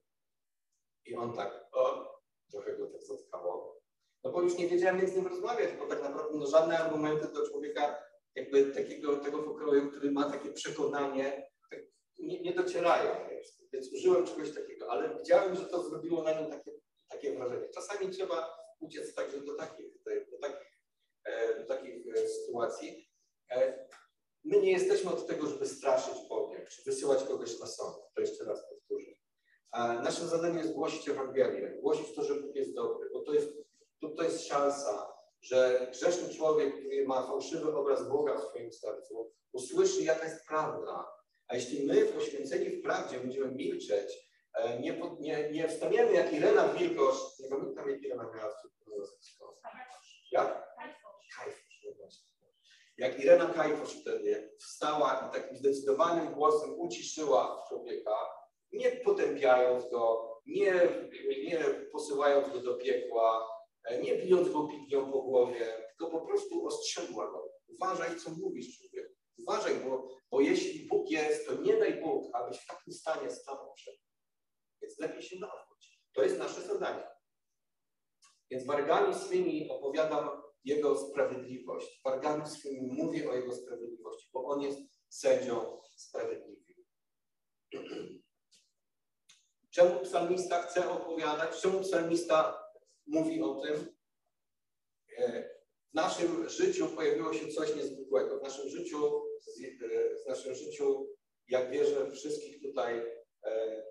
[1.06, 2.16] I on tak, o,
[2.52, 3.80] trochę go tak zatkało.
[4.24, 7.28] No bo już nie wiedziałem, jak z nim rozmawiać, bo tak naprawdę no, żadne argumenty
[7.28, 8.04] do człowieka
[8.36, 11.80] jakby takiego tego pokroju, który ma takie przekonanie, tak
[12.20, 13.30] nie, nie docierają.
[13.74, 16.72] Więc użyłem czegoś takiego, ale widziałem, że to zrobiło na nim takie,
[17.10, 17.70] takie wrażenie.
[17.70, 19.86] Czasami trzeba uciec także do takich,
[20.32, 20.80] do takich,
[21.24, 23.10] e, do takich e, sytuacji.
[23.52, 23.88] E,
[24.44, 27.98] my nie jesteśmy od tego, żeby straszyć Bogiem, czy wysyłać kogoś na sąd.
[28.16, 29.12] To jeszcze raz powtórzę.
[30.04, 33.50] Naszym zadaniem jest głosić Ewangelię, głosić to, że Bóg jest dobry, bo to jest,
[34.02, 39.34] to, to jest szansa, że grzeszny człowiek, który ma fałszywy obraz Boga w swoim sercu,
[39.52, 41.19] usłyszy, jaka jest prawda.
[41.50, 44.14] A jeśli my, poświęceni w prawdzie, będziemy milczeć,
[44.54, 48.54] e, nie, nie, nie wstaniemy jak Irena Wilkosz, nie pamiętam jak Irena miała
[50.32, 50.76] Jak?
[51.38, 52.16] Kajfosz.
[52.98, 58.16] Jak Irena Kajfosz wtedy wstała i takim zdecydowanym głosem uciszyła człowieka,
[58.72, 60.74] nie potępiając go, nie,
[61.44, 61.60] nie
[61.92, 63.50] posyłając go do piekła,
[63.84, 67.50] e, nie bijąc go pignią po głowie, tylko po prostu ostrzegła go.
[67.68, 69.09] Uważaj, co mówisz, człowiek.
[69.50, 73.74] Uważaj, bo, bo jeśli Bóg jest, to nie daj Bóg, abyś w takim stanie stanął
[73.74, 73.96] przed.
[74.82, 76.02] Więc lepiej się nawróć.
[76.14, 77.08] To jest nasze zadanie.
[78.52, 80.30] Więc wargami swymi opowiadam
[80.64, 82.02] Jego sprawiedliwość.
[82.06, 86.86] Wargami swymi mówię o Jego sprawiedliwości, bo On jest sędzią sprawiedliwym.
[89.76, 91.62] Czemu psalmista chce opowiadać?
[91.62, 92.64] Czemu psalmista
[93.08, 93.96] mówi o tym?
[95.18, 95.50] E,
[95.92, 98.40] w naszym życiu pojawiło się coś niezwykłego.
[98.40, 99.29] W naszym życiu,
[100.26, 101.08] w naszym życiu,
[101.48, 103.06] jak wierzę, wszystkich tutaj
[103.44, 103.84] e,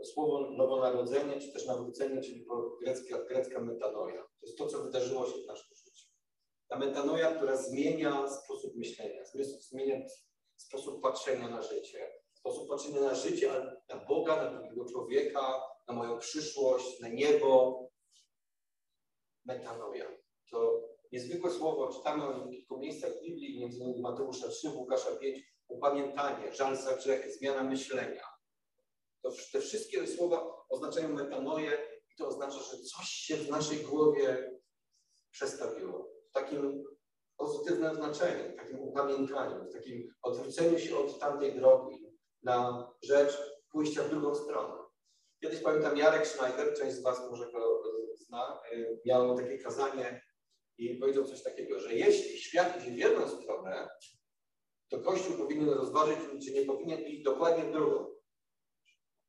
[0.00, 2.46] to słowo nowonarodzenie, czy też nawrócenie, czyli
[2.82, 4.22] grecka, grecka metanoja.
[4.22, 6.06] To jest to, co wydarzyło się w naszym życiu.
[6.68, 9.24] Ta metanoja, która zmienia sposób myślenia,
[9.60, 10.06] zmienia
[10.56, 13.52] sposób patrzenia na życie, sposób patrzenia na życie,
[13.88, 17.80] na Boga, na drugiego człowieka, na moją przyszłość, na niebo.
[19.44, 20.16] Metanoja.
[20.50, 26.54] To niezwykłe słowo, czytamy w kilku miejscach w Biblii, innymi Mateusza 3, Łukasza 5, upamiętanie,
[26.54, 28.24] żal za grzechy, zmiana myślenia.
[29.22, 31.78] To te wszystkie słowa oznaczają metanoję
[32.12, 34.50] i to oznacza, że coś się w naszej głowie
[35.30, 36.10] przestawiło.
[36.30, 36.84] W takim
[37.36, 42.06] pozytywnym znaczeniu, w takim upamiętaniu, w takim odwróceniu się od tamtej drogi
[42.42, 43.38] na rzecz
[43.72, 44.74] pójścia w drugą stronę.
[45.42, 47.82] Kiedyś pamiętam Jarek Schneider, część z Was może go
[48.16, 50.22] zna, y, miał takie kazanie
[50.80, 53.88] i powiedział coś takiego, że jeśli świat idzie w jedną stronę,
[54.88, 58.06] to Kościół powinien rozważyć, czy nie powinien iść dokładnie w drugą.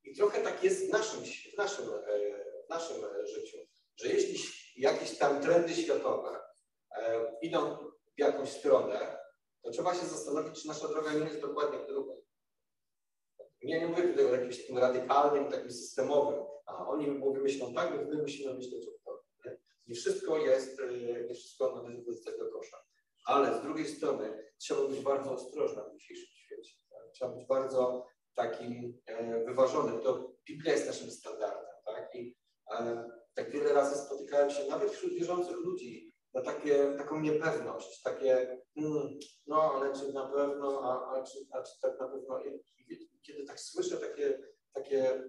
[0.03, 1.19] I trochę tak jest w naszym,
[1.53, 2.95] w naszym, e, w naszym
[3.35, 3.57] życiu,
[3.95, 4.39] że jeśli
[4.77, 6.39] jakieś tam trendy światowe
[6.97, 7.77] e, idą
[8.15, 9.17] w jakąś stronę,
[9.61, 12.21] to trzeba się zastanowić, czy nasza droga nie jest dokładnie w drugą.
[13.61, 18.07] Ja nie mówię tutaj o jakimś takim radykalnym, takim systemowym, a oni mówią, myślą tak,
[18.09, 18.85] my musimy myśleć.
[19.91, 19.95] Nie?
[19.95, 20.91] wszystko jest, e,
[21.27, 22.77] nie wszystko należy wrzucać do kosza.
[23.25, 26.75] Ale z drugiej strony trzeba być bardzo ostrożnym w dzisiejszym świecie.
[26.89, 27.11] Tak?
[27.13, 30.01] Trzeba być bardzo takim e, wyważonym.
[30.01, 31.75] To Biblia jest naszym standardem.
[31.85, 32.15] Tak?
[32.15, 32.37] I
[32.71, 38.61] e, tak wiele razy spotykałem się nawet wśród wierzących ludzi na takie, taką niepewność, takie
[38.75, 42.39] hmm, no ale czy na pewno, a, a, czy, a czy tak na pewno.
[42.43, 42.61] I,
[43.21, 44.39] kiedy tak słyszę takie,
[44.73, 45.23] takie,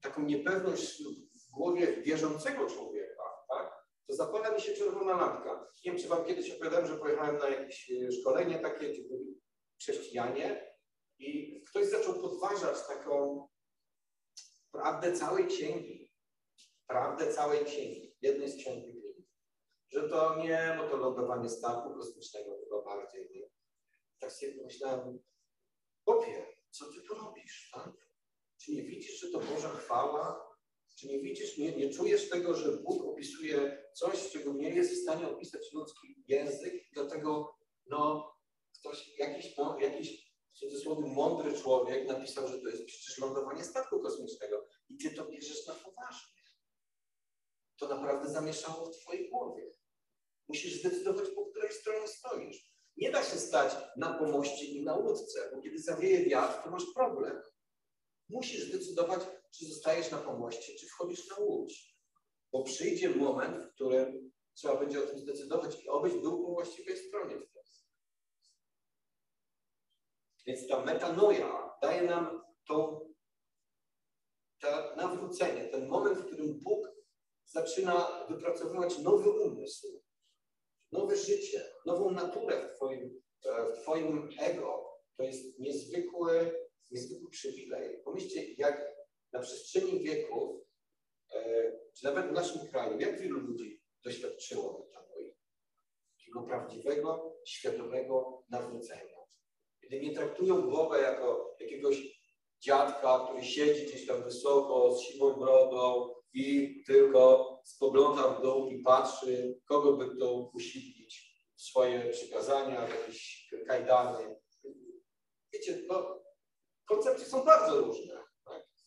[0.00, 1.02] taką niepewność
[1.48, 5.70] w głowie wierzącego człowieka, tak, to zapala mi się czerwona lampka.
[5.84, 9.40] Nie wiem, czy wam kiedyś opowiadałem, że pojechałem na jakieś e, szkolenie takie, gdzie byli
[9.80, 10.74] chrześcijanie
[11.18, 13.48] i ktoś zaczął podważać taką
[14.72, 16.14] prawdę całej księgi.
[16.86, 19.28] Prawdę całej księgi, jednej z ksiąg Biblii.
[19.90, 23.30] Że to nie, bo to lądowanie statku kosmicznego chyba bardziej.
[23.34, 23.50] Nie?
[24.18, 25.18] Tak sobie pomyślałem,
[26.04, 27.92] popie, co ty tu robisz, tak?
[28.60, 30.43] Czy nie widzisz, że to Boża chwała?
[30.94, 35.02] Czy nie widzisz, nie, nie czujesz tego, że Bóg opisuje coś, czego nie jest w
[35.02, 36.74] stanie opisać ludzki język?
[36.92, 37.54] Dlatego,
[37.86, 38.32] no,
[38.80, 44.00] ktoś, jakiś, no, jakiś w cudzysłowie mądry człowiek napisał, że to jest przecież lądowanie statku
[44.00, 46.42] kosmicznego i ty to bierzesz na poważnie.
[47.78, 49.70] To naprawdę zamieszało w twojej głowie.
[50.48, 52.74] Musisz zdecydować, po której stronie stoisz.
[52.96, 56.84] Nie da się stać na pomoście i na łódce, bo kiedy zawieje wiatr, to masz
[56.94, 57.42] problem.
[58.28, 59.20] Musisz zdecydować,
[59.58, 61.96] czy zostajesz na pomoście, czy wchodzisz na łódź.
[62.52, 66.96] Bo przyjdzie moment, w którym trzeba będzie o tym zdecydować i obyś był po właściwej
[66.96, 67.64] stronie wtedy.
[70.46, 73.06] Więc ta metanoja daje nam to,
[74.60, 76.88] to nawrócenie, ten moment, w którym Bóg
[77.44, 80.02] zaczyna wypracowywać nowy umysł,
[80.92, 84.84] nowe życie, nową naturę w Twoim, e, w twoim ego.
[85.16, 86.58] To jest niezwykły,
[86.90, 88.02] niezwykły przywilej.
[88.04, 88.94] Pomyślcie, jak
[89.34, 90.60] na przestrzeni wieków,
[91.34, 95.34] e, czy nawet w naszym kraju, jak wielu ludzi doświadczyło metanoi,
[96.18, 99.18] takiego prawdziwego, świadomego nawrócenia.
[99.80, 102.24] Kiedy nie traktują Boga jako jakiegoś
[102.60, 108.82] dziadka, który siedzi gdzieś tam wysoko, z siwą brodą i tylko spogląda w dół i
[108.82, 114.36] patrzy, kogo by to usidlić w swoje przykazania, jakieś kajdany.
[115.52, 116.22] Wiecie, no,
[116.84, 118.23] koncepcje są bardzo różne.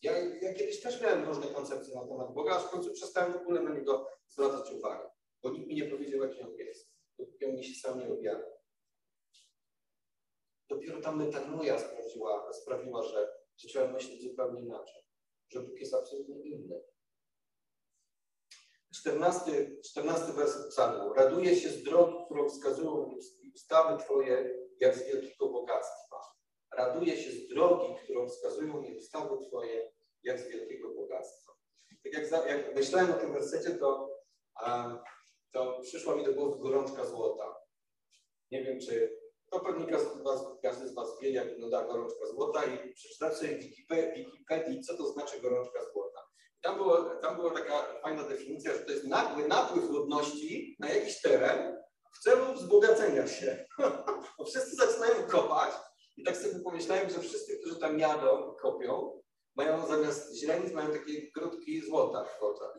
[0.02, 3.36] Ja, ja kiedyś też miałem różne koncepcje na temat Boga, aż w końcu przestałem w
[3.36, 5.10] ogóle na niego zwracać uwagę,
[5.42, 6.90] bo nikt mi nie powiedział, jaki on jest.
[7.18, 8.46] Dopóki on mi się sam nie objawił.
[10.68, 13.28] Dopiero ta metanoja sprawiła, sprawiła że
[13.62, 15.02] zacząłem myśleć zupełnie inaczej,
[15.48, 16.80] że Bóg jest absolutnie inny.
[18.94, 21.14] 14, 14 werset psalmu.
[21.14, 23.14] Raduje się z drogi, którą wskazują
[23.54, 26.16] ustawy Twoje, jak z wielkiego bogactwa.
[26.72, 28.57] Raduje się z drogi, którą wskazują
[29.46, 31.52] Twoje, jak z wielkiego bogactwa.
[32.04, 34.10] Tak jak, za, jak myślałem o tym wersecie, to,
[34.66, 34.98] um,
[35.52, 37.56] to przyszła mi do głowy gorączka złota.
[38.50, 39.18] Nie wiem, czy
[39.50, 43.36] to pewnie każdy z Was, każdy z was wie, jak wygląda gorączka złota i przeczytać
[43.36, 46.20] sobie w Wikipedii, co to znaczy gorączka złota.
[46.62, 51.20] Tam, było, tam była taka fajna definicja, że to jest nagły napływ ludności na jakiś
[51.20, 51.76] teren
[52.14, 53.66] w celu wzbogacenia się.
[54.38, 55.74] Bo wszyscy zaczynają kopać
[56.16, 59.22] i tak sobie pomyślałem, że wszyscy, którzy tam jadą kopią,
[59.58, 62.78] mają zamiast źrenic, mają takie grudki złota w oczach.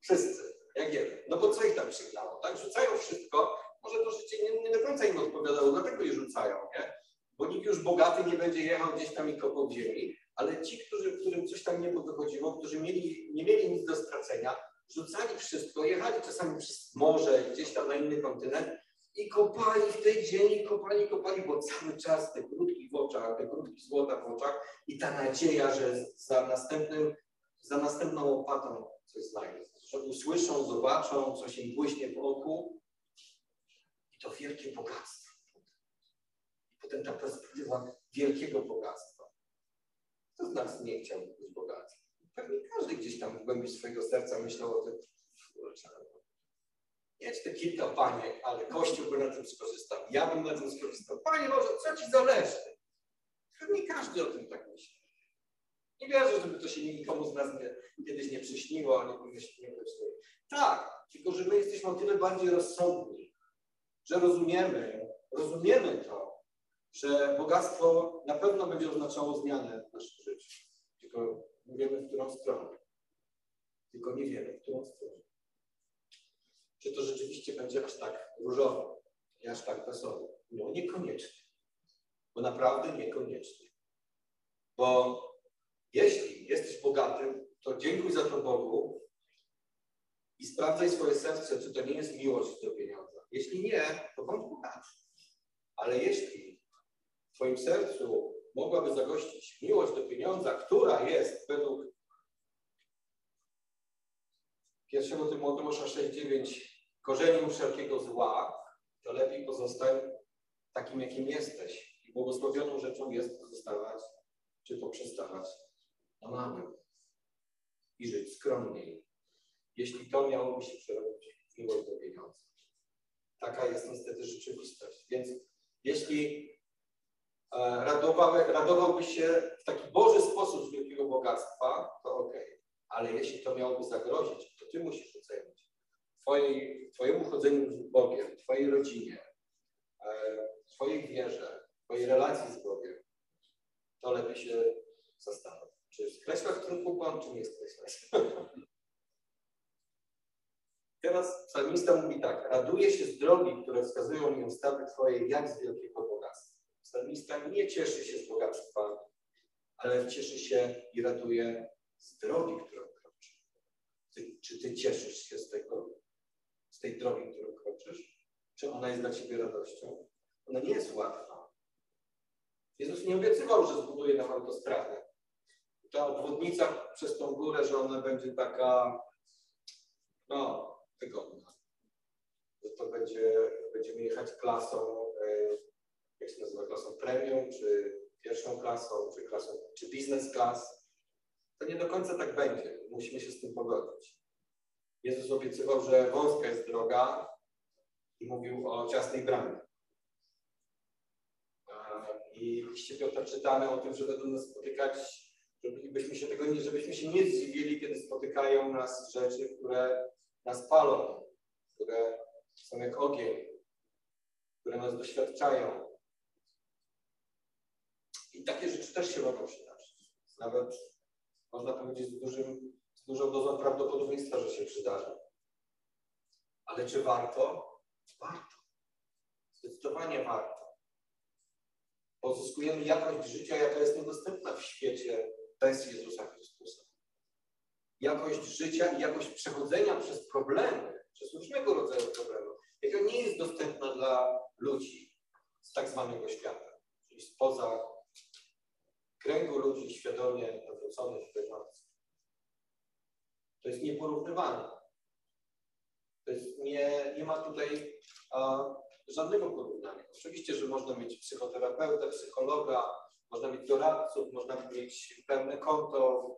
[0.00, 0.42] Wszyscy,
[0.76, 1.18] jak jeden.
[1.28, 2.58] No bo co ich tam przygnało, tak?
[2.58, 6.92] Rzucają wszystko, może to życie nie, nie do końca im odpowiadało, dlatego je rzucają, nie?
[7.38, 11.20] Bo nikt już bogaty nie będzie jechał gdzieś tam i kopał ziemi, ale ci, którzy,
[11.20, 14.56] którym coś tam nie wychodziło, którzy mieli, nie mieli nic do stracenia,
[14.96, 18.68] rzucali wszystko, jechali czasami przez morze, gdzieś tam na inny kontynent
[19.16, 23.48] i kopali w tej ziemi, kopali, kopali, bo cały czas te krótki w oczach, te
[23.48, 27.14] krótki złota w oczach i ta nadzieja, że za następnym,
[27.60, 32.80] za następną łopatą coś znajdą, że usłyszą, zobaczą, coś im błyśnie w oku
[34.12, 35.34] i to wielkie bogactwo.
[36.74, 39.24] I potem ta perspektywa wielkiego bogactwa.
[40.34, 41.94] Kto z nas nie chciał być bogaty?
[42.34, 44.98] Pewnie każdy gdzieś tam w głębi swojego serca myślał o tym,
[47.24, 51.20] mieć te kilka paniek, ale Kościół by na tym skorzystał, ja bym na tym skorzystał.
[51.20, 52.56] Panie Boże, co Ci zależy?
[53.60, 54.96] Pewnie każdy o tym tak myśli.
[56.00, 59.70] Nie wierzę, żeby to się nikomu z nas nie, kiedyś nie przyśniło, nie pomyśli, nie
[59.70, 60.06] pomyśli.
[60.50, 63.34] Tak, tylko że my jesteśmy o tyle bardziej rozsądni,
[64.04, 66.42] że rozumiemy, rozumiemy to,
[66.92, 70.66] że bogactwo na pewno będzie oznaczało zmianę w naszym życiu.
[71.00, 72.78] Tylko nie wiemy, w którą stronę.
[73.92, 75.23] Tylko nie wiemy, w którą stronę.
[76.84, 79.02] Czy to rzeczywiście będzie aż tak różowo
[79.40, 80.38] i aż tak wesoło?
[80.50, 81.44] No niekoniecznie.
[82.34, 83.68] Bo naprawdę niekoniecznie.
[84.76, 85.20] Bo
[85.92, 89.02] jeśli jesteś bogatym, to dziękuj za to Bogu
[90.38, 93.26] i sprawdzaj swoje serce, czy to nie jest miłość do pieniądza.
[93.30, 94.88] Jeśli nie, to bądź bogaty.
[95.76, 96.60] Ale jeśli
[97.32, 101.94] w Twoim sercu mogłaby zagościć miłość do pieniądza, która jest według
[104.92, 106.73] 1 Tymoteusza 6,9
[107.04, 108.64] korzenią wszelkiego zła,
[109.02, 110.00] to lepiej pozostań
[110.72, 112.00] takim, jakim jesteś.
[112.04, 114.02] I błogosławioną rzeczą jest pozostawać
[114.62, 115.48] czy poprzestawać
[116.20, 116.76] na małym
[117.98, 119.04] i żyć skromniej,
[119.76, 122.44] jeśli to miałoby się przerobić w miłość do pieniądza.
[123.40, 125.06] Taka jest niestety rzeczywistość.
[125.10, 125.28] Więc
[125.84, 126.54] jeśli
[127.54, 132.32] E, radował, radowałby się w taki Boży sposób z wielkiego bogactwa, to ok.
[132.88, 135.53] Ale jeśli to miałoby zagrozić, to ty musisz ocenić.
[136.24, 139.18] Twojej, twojemu chodzeniu z Bogiem, twojej rodzinie,
[140.06, 142.94] e, twojej wierze, twojej relacji z Bogiem,
[144.02, 144.64] to lepiej się
[145.18, 145.74] zastanowić.
[145.90, 148.10] Czy skreślasz ten kupon, czy nie skreślasz?
[151.02, 152.50] Teraz psalmista mówi tak.
[152.50, 156.58] Raduje się z drogi, które wskazują mi ustawy Twojej, jak z wielkiego bogactwa.
[156.82, 159.10] Psalmista nie cieszy się z bogactwa,
[159.76, 161.68] ale cieszy się i raduje
[161.98, 163.30] z drogi, którą kroczy.
[164.14, 165.83] Ty, czy ty cieszysz się z, tego,
[166.84, 168.28] tej drogi, którą kroczysz?
[168.54, 170.08] Czy ona jest dla ciebie radością?
[170.46, 171.52] Ona nie jest łatwa.
[172.78, 175.04] Jezus nie obiecywał, że zbuduje nam autostradę.
[175.92, 179.00] ta obwodnica przez tą górę, że ona będzie taka,
[180.28, 180.70] no,
[181.00, 181.54] wygodna.
[182.62, 185.58] Że to będzie, będziemy jechać klasą, e,
[186.20, 190.88] jak się nazywa, klasą premium, czy pierwszą klasą, czy klasą, czy business class.
[191.58, 192.78] To nie do końca tak będzie.
[192.90, 194.23] Musimy się z tym pogodzić.
[195.04, 197.28] Jezus obiecywał, że wąska jest droga
[198.20, 199.60] i mówił o ciasnej bramie.
[202.32, 204.98] I w liście Piotra czytamy o tym, że będą nas spotykać,
[205.64, 210.10] żebyśmy się tego nie, żebyśmy się nie zdziwili, kiedy spotykają nas rzeczy, które
[210.44, 211.26] nas palą,
[211.74, 212.18] które
[212.54, 213.46] są jak ogień,
[214.60, 215.96] które nas doświadczają.
[218.32, 220.14] I takie rzeczy też się mogą przydarzyć.
[220.38, 220.74] Nawet
[221.52, 222.73] można powiedzieć z, dużym,
[223.08, 225.18] dużą dozą prawdopodobieństwa, że się przydarzy.
[226.64, 227.70] Ale czy warto?
[228.20, 228.56] Warto.
[229.54, 230.54] Zdecydowanie warto.
[232.20, 236.82] Pozyskujemy jakość życia, jaka jest niedostępna w świecie bez Jezusa Chrystusa.
[238.00, 242.50] Jakość życia i jakość przechodzenia przez problemy, przez różnego rodzaju problemy,
[242.82, 245.14] jaka nie jest dostępna dla ludzi
[245.60, 247.80] z tak zwanego świata, czyli spoza
[249.18, 251.83] kręgu ludzi świadomie nawróconych wierzących.
[253.64, 254.68] To jest nieporównywalne.
[256.24, 257.94] To jest nie, nie ma tutaj
[258.30, 258.64] a,
[259.08, 260.04] żadnego porównania.
[260.18, 262.84] Oczywiście, że można mieć psychoterapeutę, psychologa,
[263.30, 266.30] można mieć doradców, można mieć pełne konto,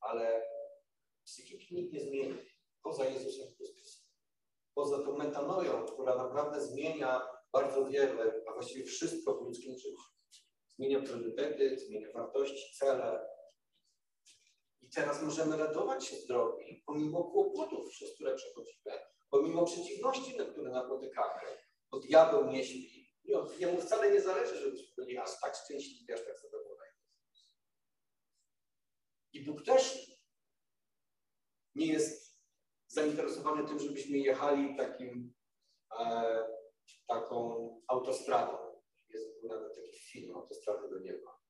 [0.00, 0.44] ale
[1.24, 2.38] psychiki nikt nie zmieni
[2.82, 4.04] poza Jezusem Chrystusem.
[4.74, 9.96] Poza tą metanoją, która naprawdę zmienia bardzo wiele, a właściwie wszystko w ludzkim życiu.
[10.78, 13.33] Zmienia priorytety, zmienia wartości, cele.
[14.94, 18.98] I teraz możemy radować się z drogi, pomimo kłopotów, przez które przechodzimy,
[19.30, 21.42] pomimo przeciwności, na które napotykamy,
[21.90, 23.14] bo diabeł nie śpi.
[23.58, 26.98] Jemu wcale nie zależy, żebyśmy byli aż tak szczęśliwi, aż tak zadowoleni.
[29.32, 30.10] I Bóg też
[31.74, 32.40] nie jest
[32.88, 35.34] zainteresowany tym, żebyśmy jechali takim,
[36.00, 36.46] e,
[37.06, 38.82] taką autostradą.
[39.08, 41.40] Jest nawet taki film, autostrady do nieba.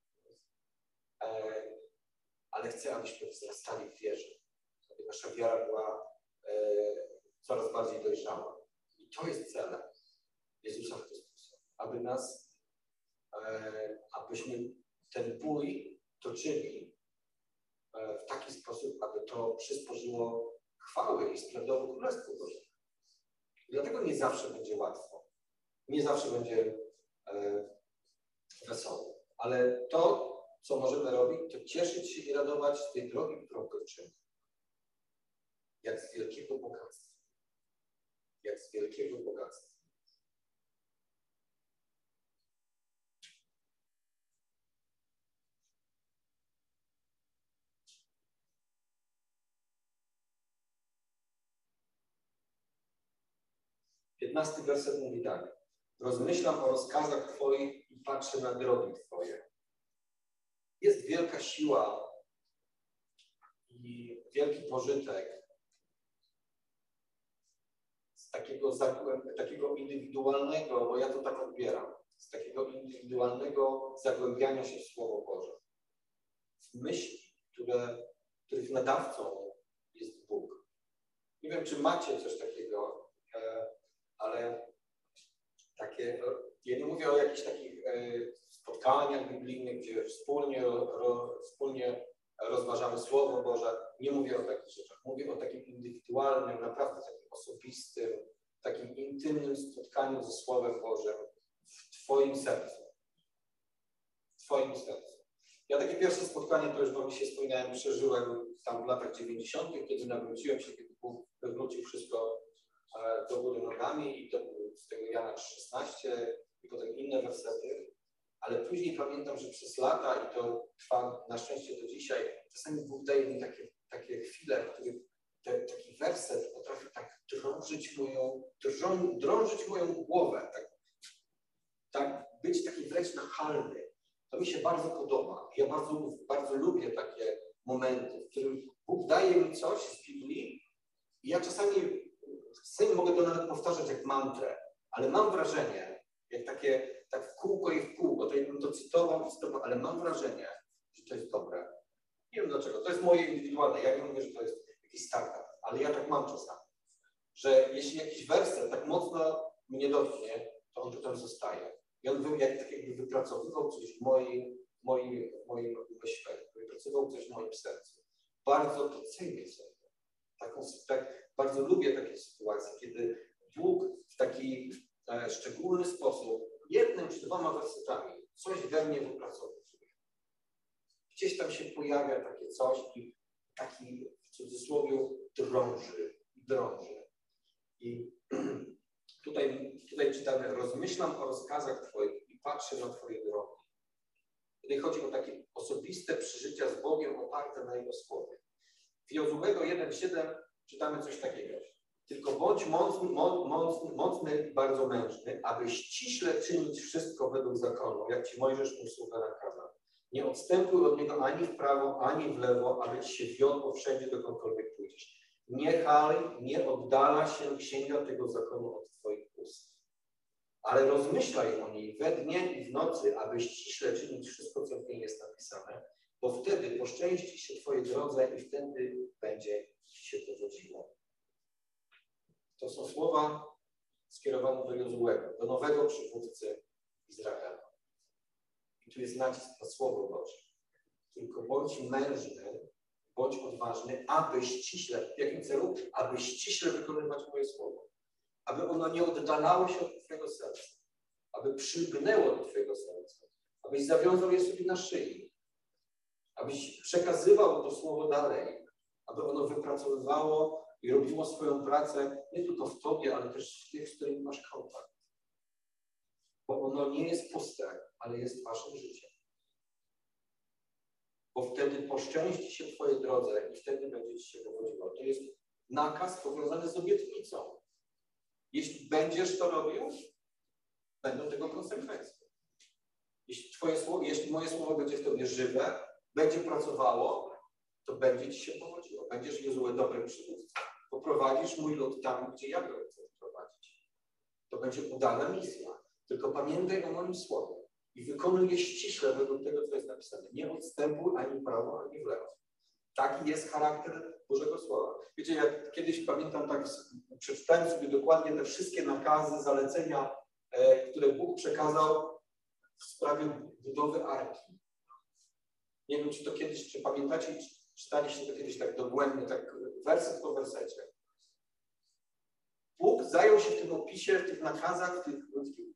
[1.23, 1.84] E,
[2.55, 4.29] ale chce, abyśmy wzrastali w wierze,
[4.91, 6.07] aby nasza wiara była
[6.45, 6.55] e,
[7.43, 8.61] coraz bardziej dojrzała.
[8.99, 9.83] I to jest celem
[10.63, 12.55] Jezusa Chrystusa, aby nas,
[13.33, 14.55] e, abyśmy
[15.13, 16.97] ten bój toczyli
[17.95, 22.59] e, w taki sposób, aby to przysporzyło chwały i sprawdzowo Królestwo Boże.
[23.69, 25.25] Dlatego nie zawsze będzie łatwo.
[25.89, 26.75] Nie zawsze będzie
[27.29, 27.65] e,
[28.69, 29.21] wesoło.
[29.37, 30.34] Ale to,
[30.65, 34.11] co możemy robić, to cieszyć się i radować z tej drogi, którą kończymy.
[35.83, 37.15] Jak z wielkiego bogactwa.
[38.45, 39.75] Jak z wielkiego bogactwa.
[54.21, 55.57] Piętnasty werset mówi tak.
[56.01, 59.44] Rozmyślam o rozkazach Twoich i patrzę na drogi Twoje.
[60.85, 62.13] Jest wielka siła
[63.71, 65.45] i wielki pożytek
[68.15, 68.73] z takiego,
[69.37, 75.53] takiego indywidualnego, bo ja to tak odbieram, z takiego indywidualnego zagłębiania się w Słowo Boże.
[76.73, 77.19] W myśli,
[77.53, 78.07] które,
[78.47, 79.53] których nadawcą
[79.95, 80.67] jest Bóg.
[81.43, 83.67] Nie wiem, czy macie coś takiego, e,
[84.19, 84.67] ale
[85.79, 86.23] takie,
[86.65, 88.13] ja nie mówię o jakichś takich e,
[88.49, 92.07] spotkaniach biblijnych, gdzie wspólnie, ro, wspólnie
[92.43, 93.77] rozważamy Słowo Boże.
[94.01, 94.99] Nie mówię o takich rzeczach.
[95.05, 98.11] Mówię o takim indywidualnym, naprawdę takim osobistym,
[98.63, 101.17] takim intymnym spotkaniu ze Słowem Bożym
[101.67, 102.83] w Twoim sercu.
[104.39, 105.15] W Twoim sercu.
[105.69, 110.07] Ja takie pierwsze spotkanie, to już Wam się wspominałem, przeżyłem tam w latach 90., kiedy
[110.07, 112.43] nawróciłem się, kiedy Bóg wywrócił wszystko
[113.01, 114.39] e, do góry nogami i to
[114.77, 117.95] z tego Jana 16 i potem inne wersety,
[118.41, 123.05] ale później pamiętam, że przez lata i to trwa na szczęście do dzisiaj, czasami Bóg
[123.05, 124.95] daje mi takie, takie chwile, w których
[125.45, 130.71] te, taki werset potrafi tak drążyć moją, drżą, drążyć moją głowę, tak,
[131.91, 133.85] tak być taki wręcz nachalny.
[134.31, 135.51] To mi się bardzo podoba.
[135.57, 140.61] Ja bardzo, bardzo lubię takie momenty, w którym Bóg daje mi coś z Biblii
[141.23, 141.75] i ja czasami,
[142.57, 144.57] czasami mogę to nawet powtarzać jak mantrę,
[144.91, 145.94] ale mam wrażenie,
[146.35, 150.01] jak takie, tak w kółko i w kółko, to bym to cytował, cytował, ale mam
[150.01, 150.49] wrażenie,
[150.95, 151.73] że to jest dobre.
[152.33, 155.47] Nie wiem dlaczego, to jest moje indywidualne, ja nie mówię, że to jest jakiś startup,
[155.63, 156.61] ale ja tak mam czasami,
[157.35, 161.73] że jeśli jakiś werset tak mocno mnie dotknie, to on potem zostaje.
[162.03, 166.35] I on jak, tak jakby wypracowywał coś w moim, moim, moim myśle,
[167.11, 168.03] coś w moim sercu.
[168.47, 169.75] Bardzo to cenię sobie.
[170.41, 174.71] Taką, tak, bardzo lubię takie sytuacje, kiedy Bóg w taki
[175.11, 179.65] e, szczególny sposób, jednym czy dwoma wersetami, coś we mnie wypracował.
[181.17, 183.17] Gdzieś tam się pojawia takie coś i
[183.57, 187.05] taki w cudzysłowie drąży, drąży.
[187.81, 188.13] I
[189.25, 193.55] tutaj, tutaj czytamy, rozmyślam o rozkazach Twoich i patrzę na Twoje drogi.
[194.63, 198.39] Tutaj chodzi o takie osobiste przeżycia z Bogiem oparte na Jego słowie.
[199.11, 200.35] W Jozułego 1,7
[200.67, 201.74] czytamy coś takiego.
[202.09, 208.29] Tylko bądź mocny, mocny, mocny i bardzo mężny, aby ściśle czynić wszystko według zakonu, jak
[208.29, 209.69] Ci Mojżesz mu sługa nakazał.
[210.13, 214.07] Nie odstępuj od niego ani w prawo, ani w lewo, aby Ci się wiodło wszędzie,
[214.07, 215.31] dokądkolwiek pójdziesz.
[215.49, 219.75] Niechaj nie oddala się księga tego zakonu od Twoich ust.
[220.63, 224.89] Ale rozmyślaj o niej we dnie i w nocy, aby ściśle czynić wszystko, co w
[224.89, 225.83] niej jest napisane,
[226.21, 230.94] bo wtedy poszczęści się Twojej drodze i wtedy będzie Ci się powodziło.
[232.61, 233.55] To są słowa
[234.09, 236.63] skierowane do Jozłego, do nowego przywódcy
[237.09, 237.63] Izraela.
[238.87, 240.37] I tu jest nacisk na Słowo Boże.
[241.15, 242.71] Tylko bądź mężny,
[243.17, 245.75] bądź odważny, aby ściśle, w jakim celu?
[245.93, 247.89] Aby ściśle wykonywać moje Słowo.
[248.45, 250.63] Aby ono nie oddalało się od Twojego serca.
[251.33, 253.27] Aby przygnęło do Twojego serca.
[253.63, 255.33] Abyś zawiązał je sobie na szyi.
[256.35, 258.67] Abyś przekazywał to Słowo dalej.
[259.07, 263.89] Aby ono wypracowywało i robiło swoją pracę nie tylko w Tobie, ale też w tych,
[263.89, 264.93] z którymi masz kontakt.
[266.49, 269.11] Bo ono nie jest puste, ale jest Waszym życiem.
[271.35, 274.91] Bo wtedy poszczęści się Twojej drodze i wtedy będzie Ci się powodziło.
[274.91, 275.21] To jest
[275.71, 277.61] nakaz powiązany z obietnicą.
[278.53, 279.83] Jeśli będziesz to robił,
[281.03, 282.29] będą tego konsekwencje.
[283.27, 285.81] Jeśli, twoje słowo, jeśli moje słowo będzie w Tobie żywe,
[286.15, 287.39] będzie pracowało,
[287.87, 289.09] to będzie Ci się powodziło.
[289.11, 290.74] Będziesz Jozue dobrym przywódcą.
[290.95, 293.91] Poprowadzisz mój lud tam, gdzie ja go chcę prowadzić.
[294.51, 295.69] To będzie udana misja.
[296.09, 297.55] Tylko pamiętaj o moim słowie
[297.95, 300.29] i wykonuj je ściśle według tego, co jest napisane.
[300.33, 302.27] Nie odstępuj ani w prawo, ani w lewo.
[302.97, 304.95] Taki jest charakter Bożego Słowa.
[305.19, 306.65] Wiecie, jak kiedyś pamiętam, tak
[307.19, 310.17] przeczytałem sobie dokładnie te wszystkie nakazy, zalecenia,
[310.51, 312.19] e, które Bóg przekazał
[312.79, 314.59] w sprawie budowy arki.
[315.89, 317.39] Nie wiem, czy to kiedyś, czy pamiętacie,
[317.75, 320.83] czy czytaliście to kiedyś tak dogłębnie, tak werset po wersecie.
[322.79, 325.15] Bóg zajął się w tym opisie, w tych nakazach, w tych,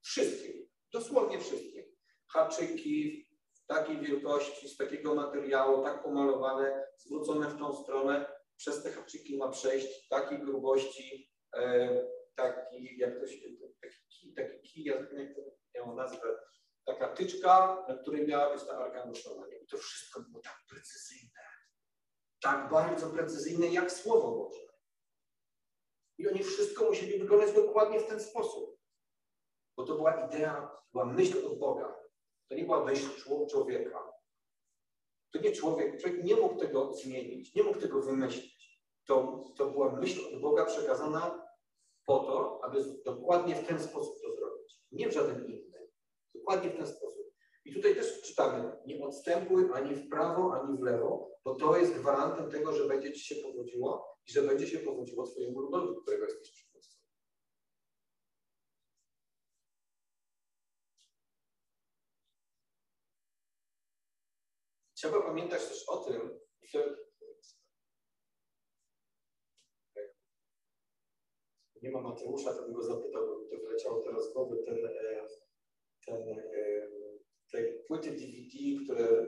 [0.03, 1.85] wszystkim, dosłownie wszystkim.
[2.29, 8.27] Haczyki w takiej wielkości, z takiego materiału, tak pomalowane, zwrócone w tą stronę.
[8.57, 11.89] Przez te haczyki ma przejść takiej grubości, e,
[12.35, 13.37] taki, jak to się,
[13.81, 15.41] taki kij, taki kij, jak to
[15.75, 16.39] miało nazwę,
[16.87, 19.11] taka tyczka, na której miała być ta arka.
[19.63, 21.28] I to wszystko było tak precyzyjne.
[22.41, 24.69] Tak bardzo precyzyjne, jak Słowo Boże.
[26.19, 28.79] I oni wszystko musieli wykonać dokładnie w ten sposób.
[29.77, 31.97] Bo to była idea, była myśl od Boga.
[32.49, 33.09] To nie była myśl
[33.51, 34.13] człowieka.
[35.33, 38.83] To nie człowiek, człowiek nie mógł tego zmienić, nie mógł tego wymyślić.
[39.07, 41.49] To, to była myśl od Boga przekazana
[42.07, 44.81] po to, aby dokładnie w ten sposób to zrobić.
[44.93, 45.89] Nie w żaden inny.
[46.35, 47.18] Dokładnie w ten sposób.
[47.69, 51.95] I tutaj też czytamy, nie odstępuj ani w prawo, ani w lewo, bo to jest
[51.95, 56.25] gwarantem tego, że będzie Ci się powodziło i że będzie się powodziło Twojemu ludowi, którego
[56.25, 56.99] jesteś przywódcą.
[64.95, 66.97] Trzeba pamiętać też o tym, że
[71.83, 75.27] nie ma Mateusza, to bym go zapytał, bo to wyleciało teraz głowy, ten, e,
[76.07, 76.23] ten,
[77.55, 79.27] e, te płyty DVD, które,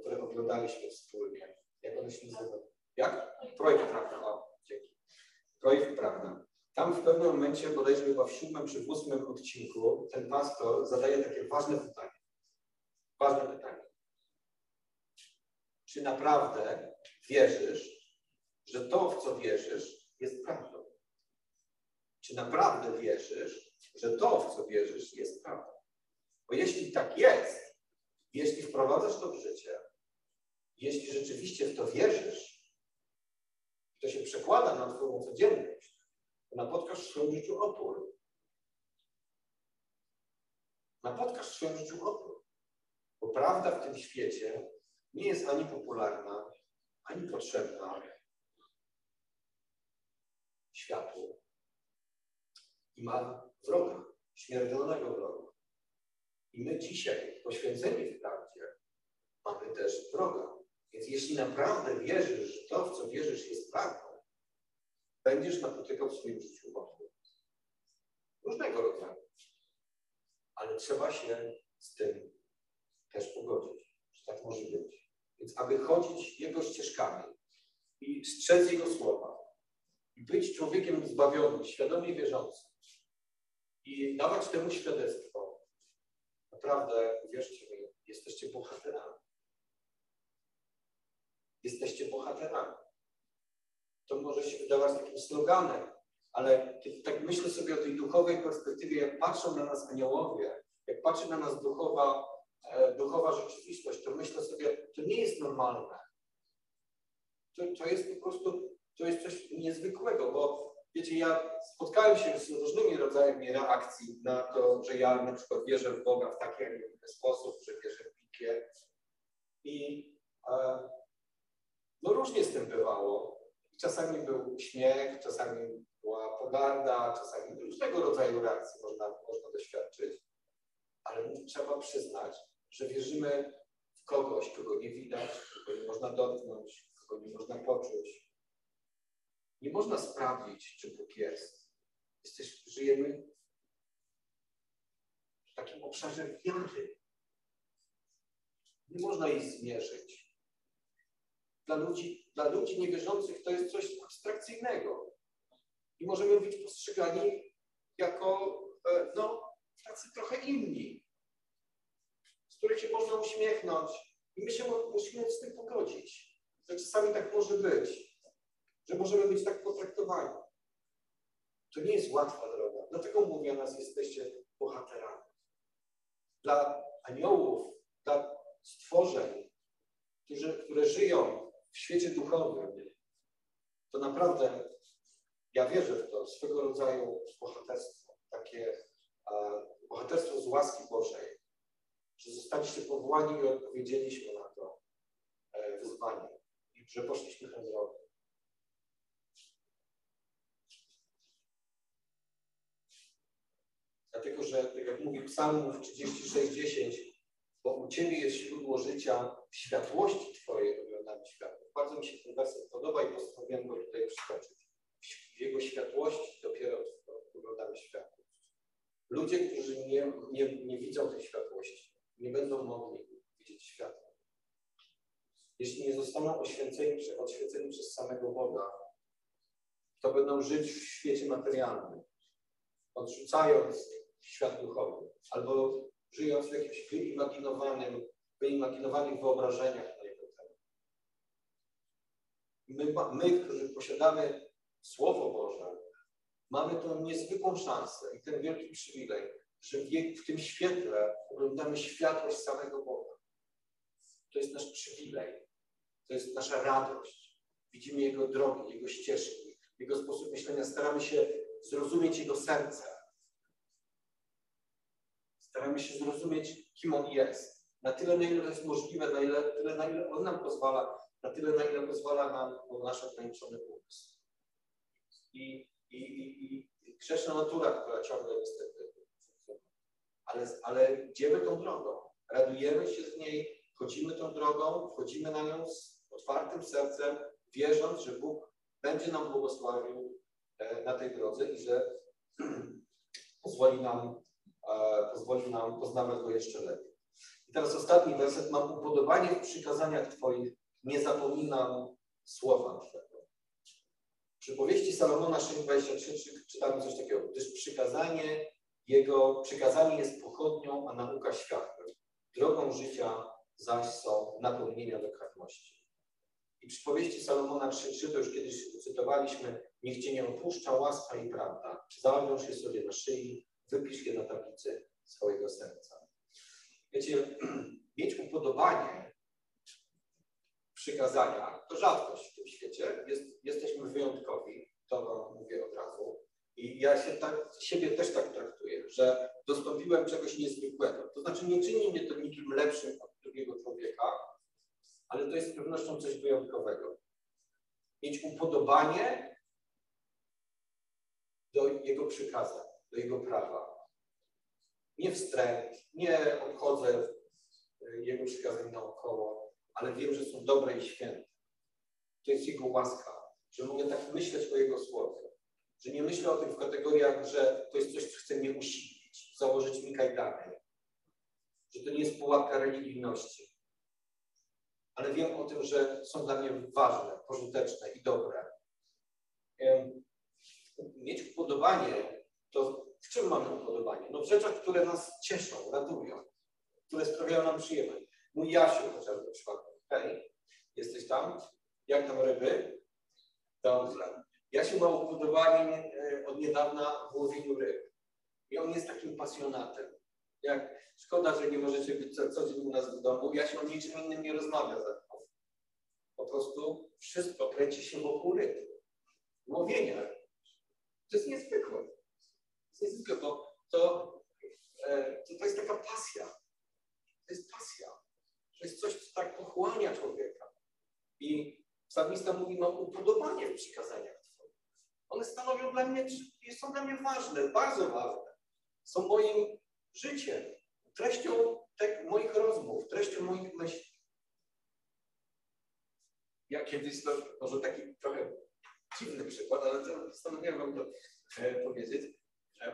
[0.00, 1.56] które oglądaliśmy wspólnie.
[1.82, 2.62] Jak one się nazywają?
[2.96, 3.36] Jak?
[3.56, 4.20] Projekt Prawda.
[4.22, 4.96] O, dzięki.
[5.60, 6.46] Projekt Prawda.
[6.74, 11.24] Tam w pewnym momencie, bodajże chyba w siódmym czy w ósmym odcinku, ten pastor zadaje
[11.24, 12.10] takie ważne pytanie.
[13.20, 13.82] Ważne pytanie.
[15.84, 16.94] Czy naprawdę
[17.28, 17.96] wierzysz,
[18.66, 20.84] że to, w co wierzysz, jest prawdą?
[22.20, 25.75] Czy naprawdę wierzysz, że to, w co wierzysz, jest prawdą?
[26.48, 27.76] Bo jeśli tak jest,
[28.32, 29.80] jeśli wprowadzasz to w życie,
[30.76, 32.70] jeśli rzeczywiście w to wierzysz,
[34.00, 35.98] to się przekłada na Twoją codzienność,
[36.50, 38.16] to napotkasz w swoim życiu opór.
[41.02, 42.44] Napotkasz w swoim życiu opór.
[43.20, 44.70] Bo prawda w tym świecie
[45.14, 46.52] nie jest ani popularna,
[47.04, 48.02] ani potrzebna
[50.72, 51.42] światłu.
[52.96, 55.45] I ma wroga, śmiertelnego wroga.
[56.56, 58.60] I my dzisiaj, poświęceni w prawdzie,
[59.44, 60.58] mamy też wroga
[60.92, 64.22] Więc jeśli naprawdę wierzysz, że to, w co wierzysz, jest prawdą,
[65.24, 67.42] będziesz napotykał w swoim życiu wątpliwości.
[68.44, 69.22] Różnego rodzaju.
[70.54, 72.32] Ale trzeba się z tym
[73.12, 75.10] też pogodzić, że tak może być.
[75.40, 77.34] Więc aby chodzić Jego ścieżkami
[78.00, 79.38] i strzec Jego słowa
[80.14, 82.70] i być człowiekiem zbawionym, świadomie wierzącym
[83.84, 85.45] i dawać temu świadectwo,
[86.66, 89.14] naprawdę, wierzcie mi, jesteście bohaterami.
[91.62, 92.74] Jesteście bohaterami.
[94.08, 95.90] To może się wydawać takim sloganem,
[96.32, 101.02] ale kiedy tak myślę sobie o tej duchowej perspektywie, jak patrzą na nas aniołowie, jak
[101.02, 102.24] patrzy na nas duchowa,
[102.72, 105.98] e, duchowa rzeczywistość, to myślę sobie, to nie jest normalne.
[107.56, 110.65] To, to jest po prostu, to jest coś niezwykłego, bo
[110.96, 115.90] wiecie, ja spotkałem się z różnymi rodzajami reakcji na to, że ja na przykład wierzę
[115.90, 118.70] w Boga w taki, a nie inny sposób, że wierzę w Biblię.
[119.64, 120.06] I
[120.50, 120.78] e,
[122.02, 123.36] no różnie z tym bywało.
[123.80, 130.20] Czasami był śmiech, czasami była pogarda, czasami różnego rodzaju reakcji można, można doświadczyć.
[131.04, 132.36] Ale trzeba przyznać,
[132.70, 133.52] że wierzymy
[133.94, 135.30] w kogoś, kogo nie widać,
[135.66, 138.25] kogo nie można dotknąć, kogo nie można poczuć.
[139.60, 141.70] Nie można sprawdzić, czy Bóg jest.
[142.24, 143.28] Jesteś, żyjemy
[145.46, 146.96] w takim obszarze wiary.
[148.88, 150.26] Nie można jej zmierzyć.
[151.66, 155.16] Dla ludzi, dla ludzi niewierzących to jest coś abstrakcyjnego.
[156.00, 157.52] I możemy być postrzegani
[157.98, 159.42] jako e, no,
[159.84, 161.04] tacy trochę inni,
[162.48, 163.90] z których się można uśmiechnąć.
[164.36, 166.36] I my się musimy z tym pogodzić.
[166.68, 168.05] Czasami tak może być,
[168.88, 170.34] że możemy być tak potraktowani.
[171.74, 172.78] To nie jest łatwa droga.
[172.90, 175.22] Dlatego mówię o nas, jesteście bohaterami.
[176.42, 177.74] Dla aniołów,
[178.04, 179.50] dla stworzeń,
[180.24, 182.94] którzy, które żyją w świecie duchowym,
[183.92, 184.68] to naprawdę
[185.54, 188.76] ja wierzę w to, swego rodzaju bohaterstwo, takie
[189.88, 191.38] bohaterstwo z łaski Bożej,
[192.18, 194.80] że zostaliście powołani i odpowiedzieliśmy na to
[195.52, 196.28] e, wyzwanie
[196.74, 198.05] i że poszliśmy tę drogę.
[204.16, 206.92] Dlatego, że tak jak mówi Psalmów 36:10,
[207.64, 211.66] bo u Ciebie jest źródło życia, w światłości Twojej oglądamy światło.
[211.74, 214.68] Bardzo mi się ten werset podoba i postanowiłem go tutaj przytoczyć.
[215.36, 216.78] W Jego światłości dopiero
[217.34, 218.24] oglądamy światło.
[219.10, 222.98] Ludzie, którzy nie, nie, nie widzą tej światłości, nie będą mogli
[223.38, 224.10] widzieć światła.
[225.58, 227.02] Jeśli nie zostaną oświęceni,
[227.70, 228.70] przez samego Boga,
[230.02, 232.02] to będą żyć w świecie materialnym,
[232.94, 233.95] odrzucając
[234.26, 238.08] świat duchowy, albo żyjąc w jakimś wyimaginowanym,
[238.40, 240.56] wyimaginowanych wyobrażeniach na jego temat.
[242.68, 244.50] My, my, którzy posiadamy
[244.82, 245.76] Słowo Boże,
[246.50, 249.78] mamy tą niezwykłą szansę i ten wielki przywilej, że
[250.22, 253.16] w tym świetle oglądamy światłość samego Boga.
[254.32, 255.32] To jest nasz przywilej,
[256.08, 257.38] to jest nasza radość.
[257.72, 261.26] Widzimy Jego drogi, Jego ścieżki, Jego sposób myślenia, staramy się
[261.62, 262.95] zrozumieć Jego serce.
[265.56, 267.66] Staramy się zrozumieć, kim On jest.
[267.82, 270.98] Na tyle, na ile to jest możliwe, na ile, tyle, na ile On nam pozwala,
[271.22, 274.16] na tyle, na ile pozwala nam nasz ograniczony umysł.
[275.34, 278.76] I i, i, i grzeszna natura, która ciągle niestety
[280.26, 282.00] ale, ale idziemy tą drogą,
[282.32, 287.16] radujemy się z niej, chodzimy tą drogą, wchodzimy na nią z otwartym sercem,
[287.54, 288.52] wierząc, że Bóg
[288.82, 290.20] będzie nam błogosławił
[290.58, 291.90] e, na tej drodze i że
[293.42, 294.22] pozwoli nam,
[294.68, 296.96] e, pozwoli nam poznawać Go jeszcze lepiej.
[297.48, 298.50] I teraz ostatni werset.
[298.50, 300.52] Mam upodobanie w przykazaniach Twoich,
[300.84, 303.26] nie zapominam słowa Twego.
[304.38, 308.52] Przypowieści Salomona 6,23 czytamy coś takiego, gdyż przykazanie
[308.86, 311.88] jego, przykazanie jest pochodnią, a nauka światłem.
[312.36, 315.76] Drogą życia zaś są napomnienia do kratności.
[316.62, 321.86] I przypowieści Salomona 3,3 to już kiedyś cytowaliśmy, niech Cię nie opuszcza łaska i prawda.
[322.00, 326.08] Zawiąż je sobie na szyi, wypisz je na tablicy swojego serca.
[326.92, 327.36] Wiecie,
[327.98, 329.12] mieć upodobanie
[330.74, 333.04] przykazania to rzadkość w tym świecie.
[333.06, 336.26] Jest, jesteśmy wyjątkowi, to wam mówię od razu.
[336.56, 341.08] I ja się tak, siebie też tak traktuję, że dostąpiłem czegoś niezwykłego.
[341.14, 344.12] To znaczy nie czyni mnie to nikim lepszym od drugiego człowieka,
[345.08, 346.98] ale to jest z pewnością coś wyjątkowego.
[348.02, 349.36] Mieć upodobanie
[351.54, 352.65] do jego przykazań,
[352.96, 353.76] do jego prawa.
[354.98, 357.08] Nie wstręt, nie obchodzę
[358.00, 361.28] jego przykazań naokoło, ale wiem, że są dobre i święte.
[362.24, 363.22] To jest Jego łaska,
[363.52, 365.30] że mogę tak myśleć o Jego słowie.
[365.84, 369.36] Że nie myślę o tym w kategoriach, że to jest coś, co chce mnie usilić,
[369.38, 370.52] założyć mi kajdany.
[371.74, 373.46] Że to nie jest pułapka religijności.
[374.94, 378.44] Ale wiem o tym, że są dla mnie ważne, pożyteczne i dobre.
[380.96, 384.08] Mieć upodobanie, to w czym mamy upodobanie?
[384.10, 386.24] No w rzeczach, które nas cieszą, radują,
[386.86, 388.04] które sprawiają nam przyjemność.
[388.34, 389.58] Mój Jasiu chociażby przykład.
[389.90, 390.32] Hej,
[390.76, 391.40] jesteś tam?
[391.88, 392.82] Jak tam ryby?
[393.62, 394.22] Dobrze.
[394.52, 397.92] Jasiu ma upodobanie e, od niedawna w łowieniu ryb.
[398.50, 399.94] I on jest takim pasjonatem.
[400.42, 403.34] Jak szkoda, że nie możecie być co, co dzień u nas w domu.
[403.34, 405.26] Jasiu o niczym innym nie rozmawia ze mną.
[406.16, 408.68] Po prostu wszystko kręci się wokół ryb.
[409.46, 410.02] Łowienia.
[411.10, 411.95] To jest niezwykłe.
[412.80, 414.12] Niezwykłe, bo to,
[414.86, 416.26] e, to, to jest taka pasja.
[417.26, 417.88] To jest pasja.
[418.58, 420.44] To jest coś, co tak pochłania człowieka.
[421.20, 421.58] I
[421.88, 424.54] psalmista mówi, mam upodobanie w przykazaniach Twoich.
[425.08, 426.06] One stanowią dla mnie,
[426.58, 428.36] są dla mnie ważne, bardzo ważne.
[428.84, 429.58] Są moim
[429.94, 430.44] życiem,
[430.96, 433.96] treścią tak, moich rozmów, treścią moich myśli.
[436.50, 437.10] Ja kiedyś, to
[437.40, 438.32] może taki trochę
[438.98, 440.86] dziwny przykład, ale postanowiłem Wam to
[441.38, 442.16] e, powiedzieć,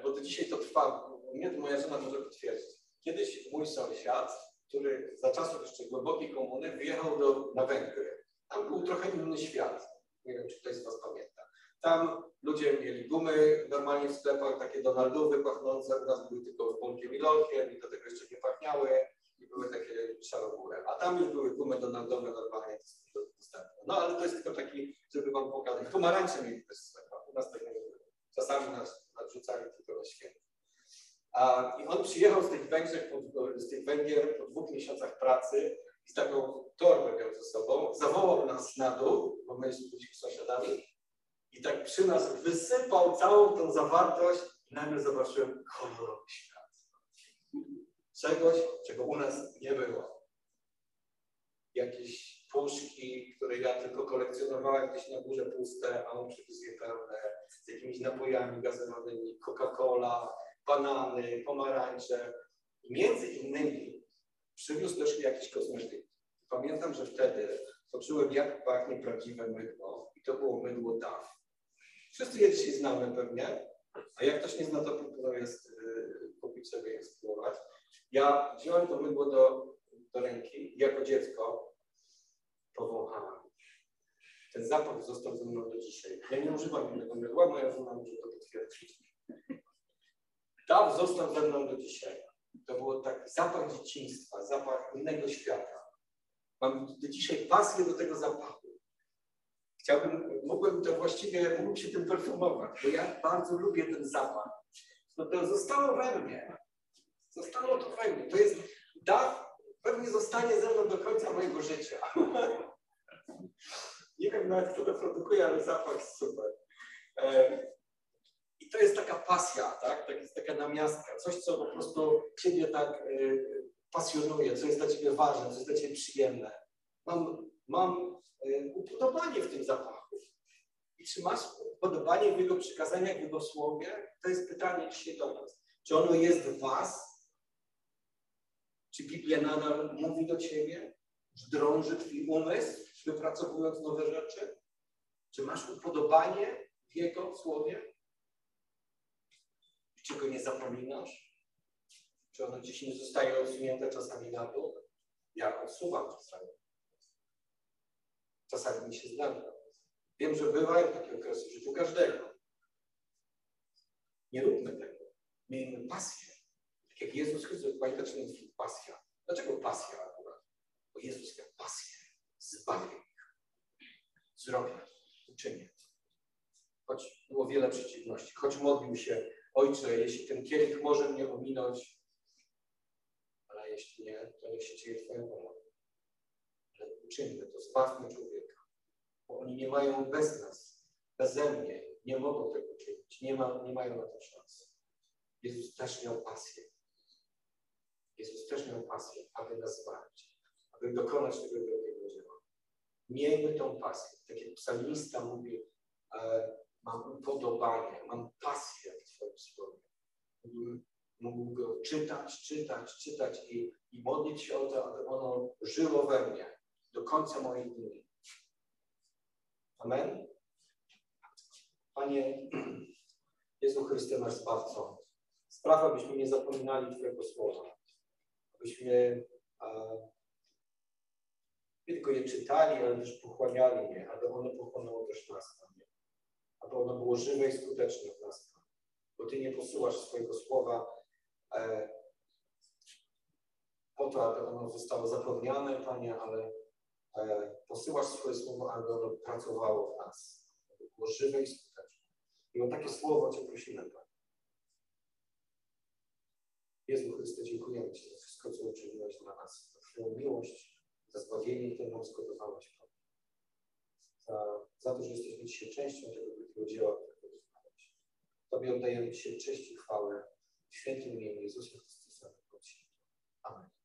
[0.03, 1.11] bo do dzisiaj to trwa.
[1.35, 2.71] Nie, to moja żona może potwierdzić.
[3.05, 8.25] Kiedyś mój sąsiad który za czasów jeszcze głębokiej komuny wyjechał do, na Węgry.
[8.49, 9.89] Tam był trochę inny świat.
[10.25, 11.43] Nie wiem, czy ktoś z Was pamięta.
[11.81, 17.15] Tam ludzie mieli gumy normalnie w sklepach, takie Donaldowy pachnące, u nas były tylko polkiem
[17.15, 18.91] i lolkiem i do tego jeszcze nie pachniały
[19.39, 20.85] i były takie szarogóre.
[20.87, 22.79] A tam już były gumy Donaldowe normalnie
[23.15, 23.83] dostępne.
[23.87, 25.93] No ale to jest tylko taki, żeby Wam pokazać.
[25.93, 27.92] Pomarańcze mieli też w sklepach, u nas tak nie było.
[28.35, 30.41] Czasami nas nadrzucali tylko na święto.
[31.33, 33.11] A, I on przyjechał z tych Węgier,
[33.57, 35.79] z tych Węgier po dwóch miesiącach pracy
[36.11, 40.87] i taką torbę miał ze sobą, zawołał nas na dół, bo my byliśmy sąsiadami
[41.53, 46.63] i tak przy nas wysypał całą tą zawartość i nagle zobaczyłem kolorowy świat.
[48.21, 48.57] Czegoś,
[48.87, 50.23] czego u nas nie było.
[51.75, 57.15] Jakieś puszki, które ja tylko kolekcjonowałem gdzieś na górze puste, a on przywiózł je pełne,
[57.49, 60.29] z jakimiś napojami gazowymi, Coca-Cola,
[60.67, 62.33] banany, pomarańcze.
[62.83, 64.03] I między innymi
[64.55, 66.07] przywiózł też jakiś kosmetyk.
[66.51, 67.59] Pamiętam, że wtedy
[67.91, 71.27] poczułem, jak pachnie prawdziwe mydło i to było mydło DAF.
[72.13, 73.69] Wszyscy je dzisiaj znamy pewnie,
[74.15, 77.55] a jak ktoś nie zna, to proponuję yy, kupić sobie i spróbować.
[78.13, 79.75] Ja wziąłem to mydło do,
[80.15, 81.72] do ręki jako dziecko
[82.77, 83.43] powąchałem.
[84.55, 86.21] Ten zapach został ze mną do dzisiaj.
[86.31, 89.03] Ja nie używam innego mydła, moja żona może to potwierdzić.
[90.69, 92.23] Tam został ze mną do dzisiaj.
[92.67, 95.83] To było tak zapach dzieciństwa, zapach innego świata.
[96.61, 98.69] Mam do dzisiaj pasję do tego zapachu.
[99.81, 104.51] Chciałbym, mógłbym to właściwie, mógłbym się tym perfumować, bo ja bardzo lubię ten zapach.
[105.19, 106.57] No to zostało we mnie.
[107.31, 108.31] Zostało to we mnie.
[108.31, 108.57] To jest
[109.03, 109.52] dach,
[109.83, 111.99] pewnie zostanie ze mną do końca mojego życia.
[114.19, 116.57] Nie wiem nawet, kto to produkuje, ale zapach jest super.
[117.19, 117.73] E,
[118.73, 120.07] to jest taka pasja, tak?
[120.07, 123.45] To jest taka namiastka, coś, co po prostu Ciebie tak y,
[123.93, 126.53] pasjonuje, co jest dla Ciebie ważne, co jest dla Ciebie przyjemne.
[127.07, 130.17] Mam, mam y, upodobanie w tym zapachu.
[130.99, 131.41] I czy masz
[131.77, 134.13] upodobanie w Jego przykazaniach, w Jego słowie?
[134.23, 135.63] To jest pytanie dzisiaj do nas.
[135.87, 137.12] Czy ono jest w Was?
[138.95, 140.95] Czy Biblia nadal mówi do Ciebie?
[141.53, 144.59] Drąży Twój umysł, wypracowując nowe rzeczy?
[145.31, 147.95] Czy masz upodobanie w Jego słowie?
[150.07, 151.33] Czy go nie zapominasz?
[152.33, 154.75] Czy ono gdzieś nie zostaje odsunięte czasami na dół?
[155.35, 156.49] Ja odsuwam czasami.
[158.51, 159.53] Czasami mi się zdarza.
[160.21, 162.39] Wiem, że bywają takie okresy w życiu każdego.
[164.33, 165.05] Nie róbmy tego.
[165.49, 166.29] Miejmy pasję.
[166.89, 168.13] Tak jak Jezus Chrystus, pamiętacie,
[168.63, 169.03] pasja.
[169.27, 170.41] Dlaczego pasja akurat?
[170.95, 171.97] Bo Jezus miał pasję.
[172.39, 173.37] Zbawię ich.
[174.37, 174.87] Zrobię.
[175.29, 175.69] Uczynię.
[176.87, 178.35] Choć było wiele przeciwności.
[178.35, 182.03] Choć modlił się Ojcze, jeśli ten kielich może mnie ominąć,
[183.49, 185.51] ale jeśli nie, to niech się dzieje Twoja wola.
[186.81, 188.57] Ale uczyńmy to, zbawmy człowieka.
[189.29, 190.87] Bo oni nie mają bez nas,
[191.19, 194.67] beze mnie, nie mogą tego czynić, nie, ma, nie mają na to szansy.
[195.43, 196.72] Jezus też miał pasję.
[198.23, 200.33] Jezus też miał pasję, aby nas zbawić,
[200.73, 202.35] aby dokonać tego wielkiego dzieła.
[203.09, 204.19] Miejmy tą pasję.
[204.29, 205.63] Tak jak psalmista mówi,
[206.15, 206.49] e,
[206.83, 209.79] mam upodobanie, mam pasję w Twoim słowie.
[211.21, 216.31] Mógł go czytać, czytać, czytać i, i modlić się o to, aby ono żyło we
[216.31, 216.59] mnie.
[216.93, 218.07] do końca moich dni.
[219.79, 220.29] Amen.
[221.95, 222.49] Panie
[223.63, 224.99] Jezu Chryste, nasz Zbawco,
[225.49, 227.73] sprawa, abyśmy nie zapominali Twojego słowa,
[228.63, 229.25] abyśmy
[229.59, 229.67] a,
[231.89, 235.87] nie tylko je czytali, ale też pochłaniali je, aby ono pochłonęło też nas, Panie.
[236.61, 238.67] Aby ono było żywe i skuteczne w nas, Panie.
[239.19, 240.87] Bo Ty nie posyłasz swojego słowa
[241.55, 241.89] e,
[243.97, 246.53] po to, aby ono zostało zapewniane, Panie, ale
[247.17, 252.07] e, posyłasz swoje słowo, aby ono pracowało w nas, aby było żywe i skuteczne.
[252.55, 254.02] I o takie słowo Cię prosimy, Panie.
[256.89, 260.79] Jezu Chryste, dziękujemy Ci za wszystko, co uczyniłeś dla nas, za Twoją miłość,
[261.09, 262.93] za zbawienie, które nam zgotowałeś, Panie.
[264.19, 267.43] Za, za to, że jesteśmy dzisiaj częścią tego wielkiego dzieła, którego.
[268.51, 270.25] Tobie oddajemy dzisiaj cześć i chwałę
[270.71, 272.35] w świętym imieniu Jezusa Chrystusa.
[273.43, 273.82] Amen.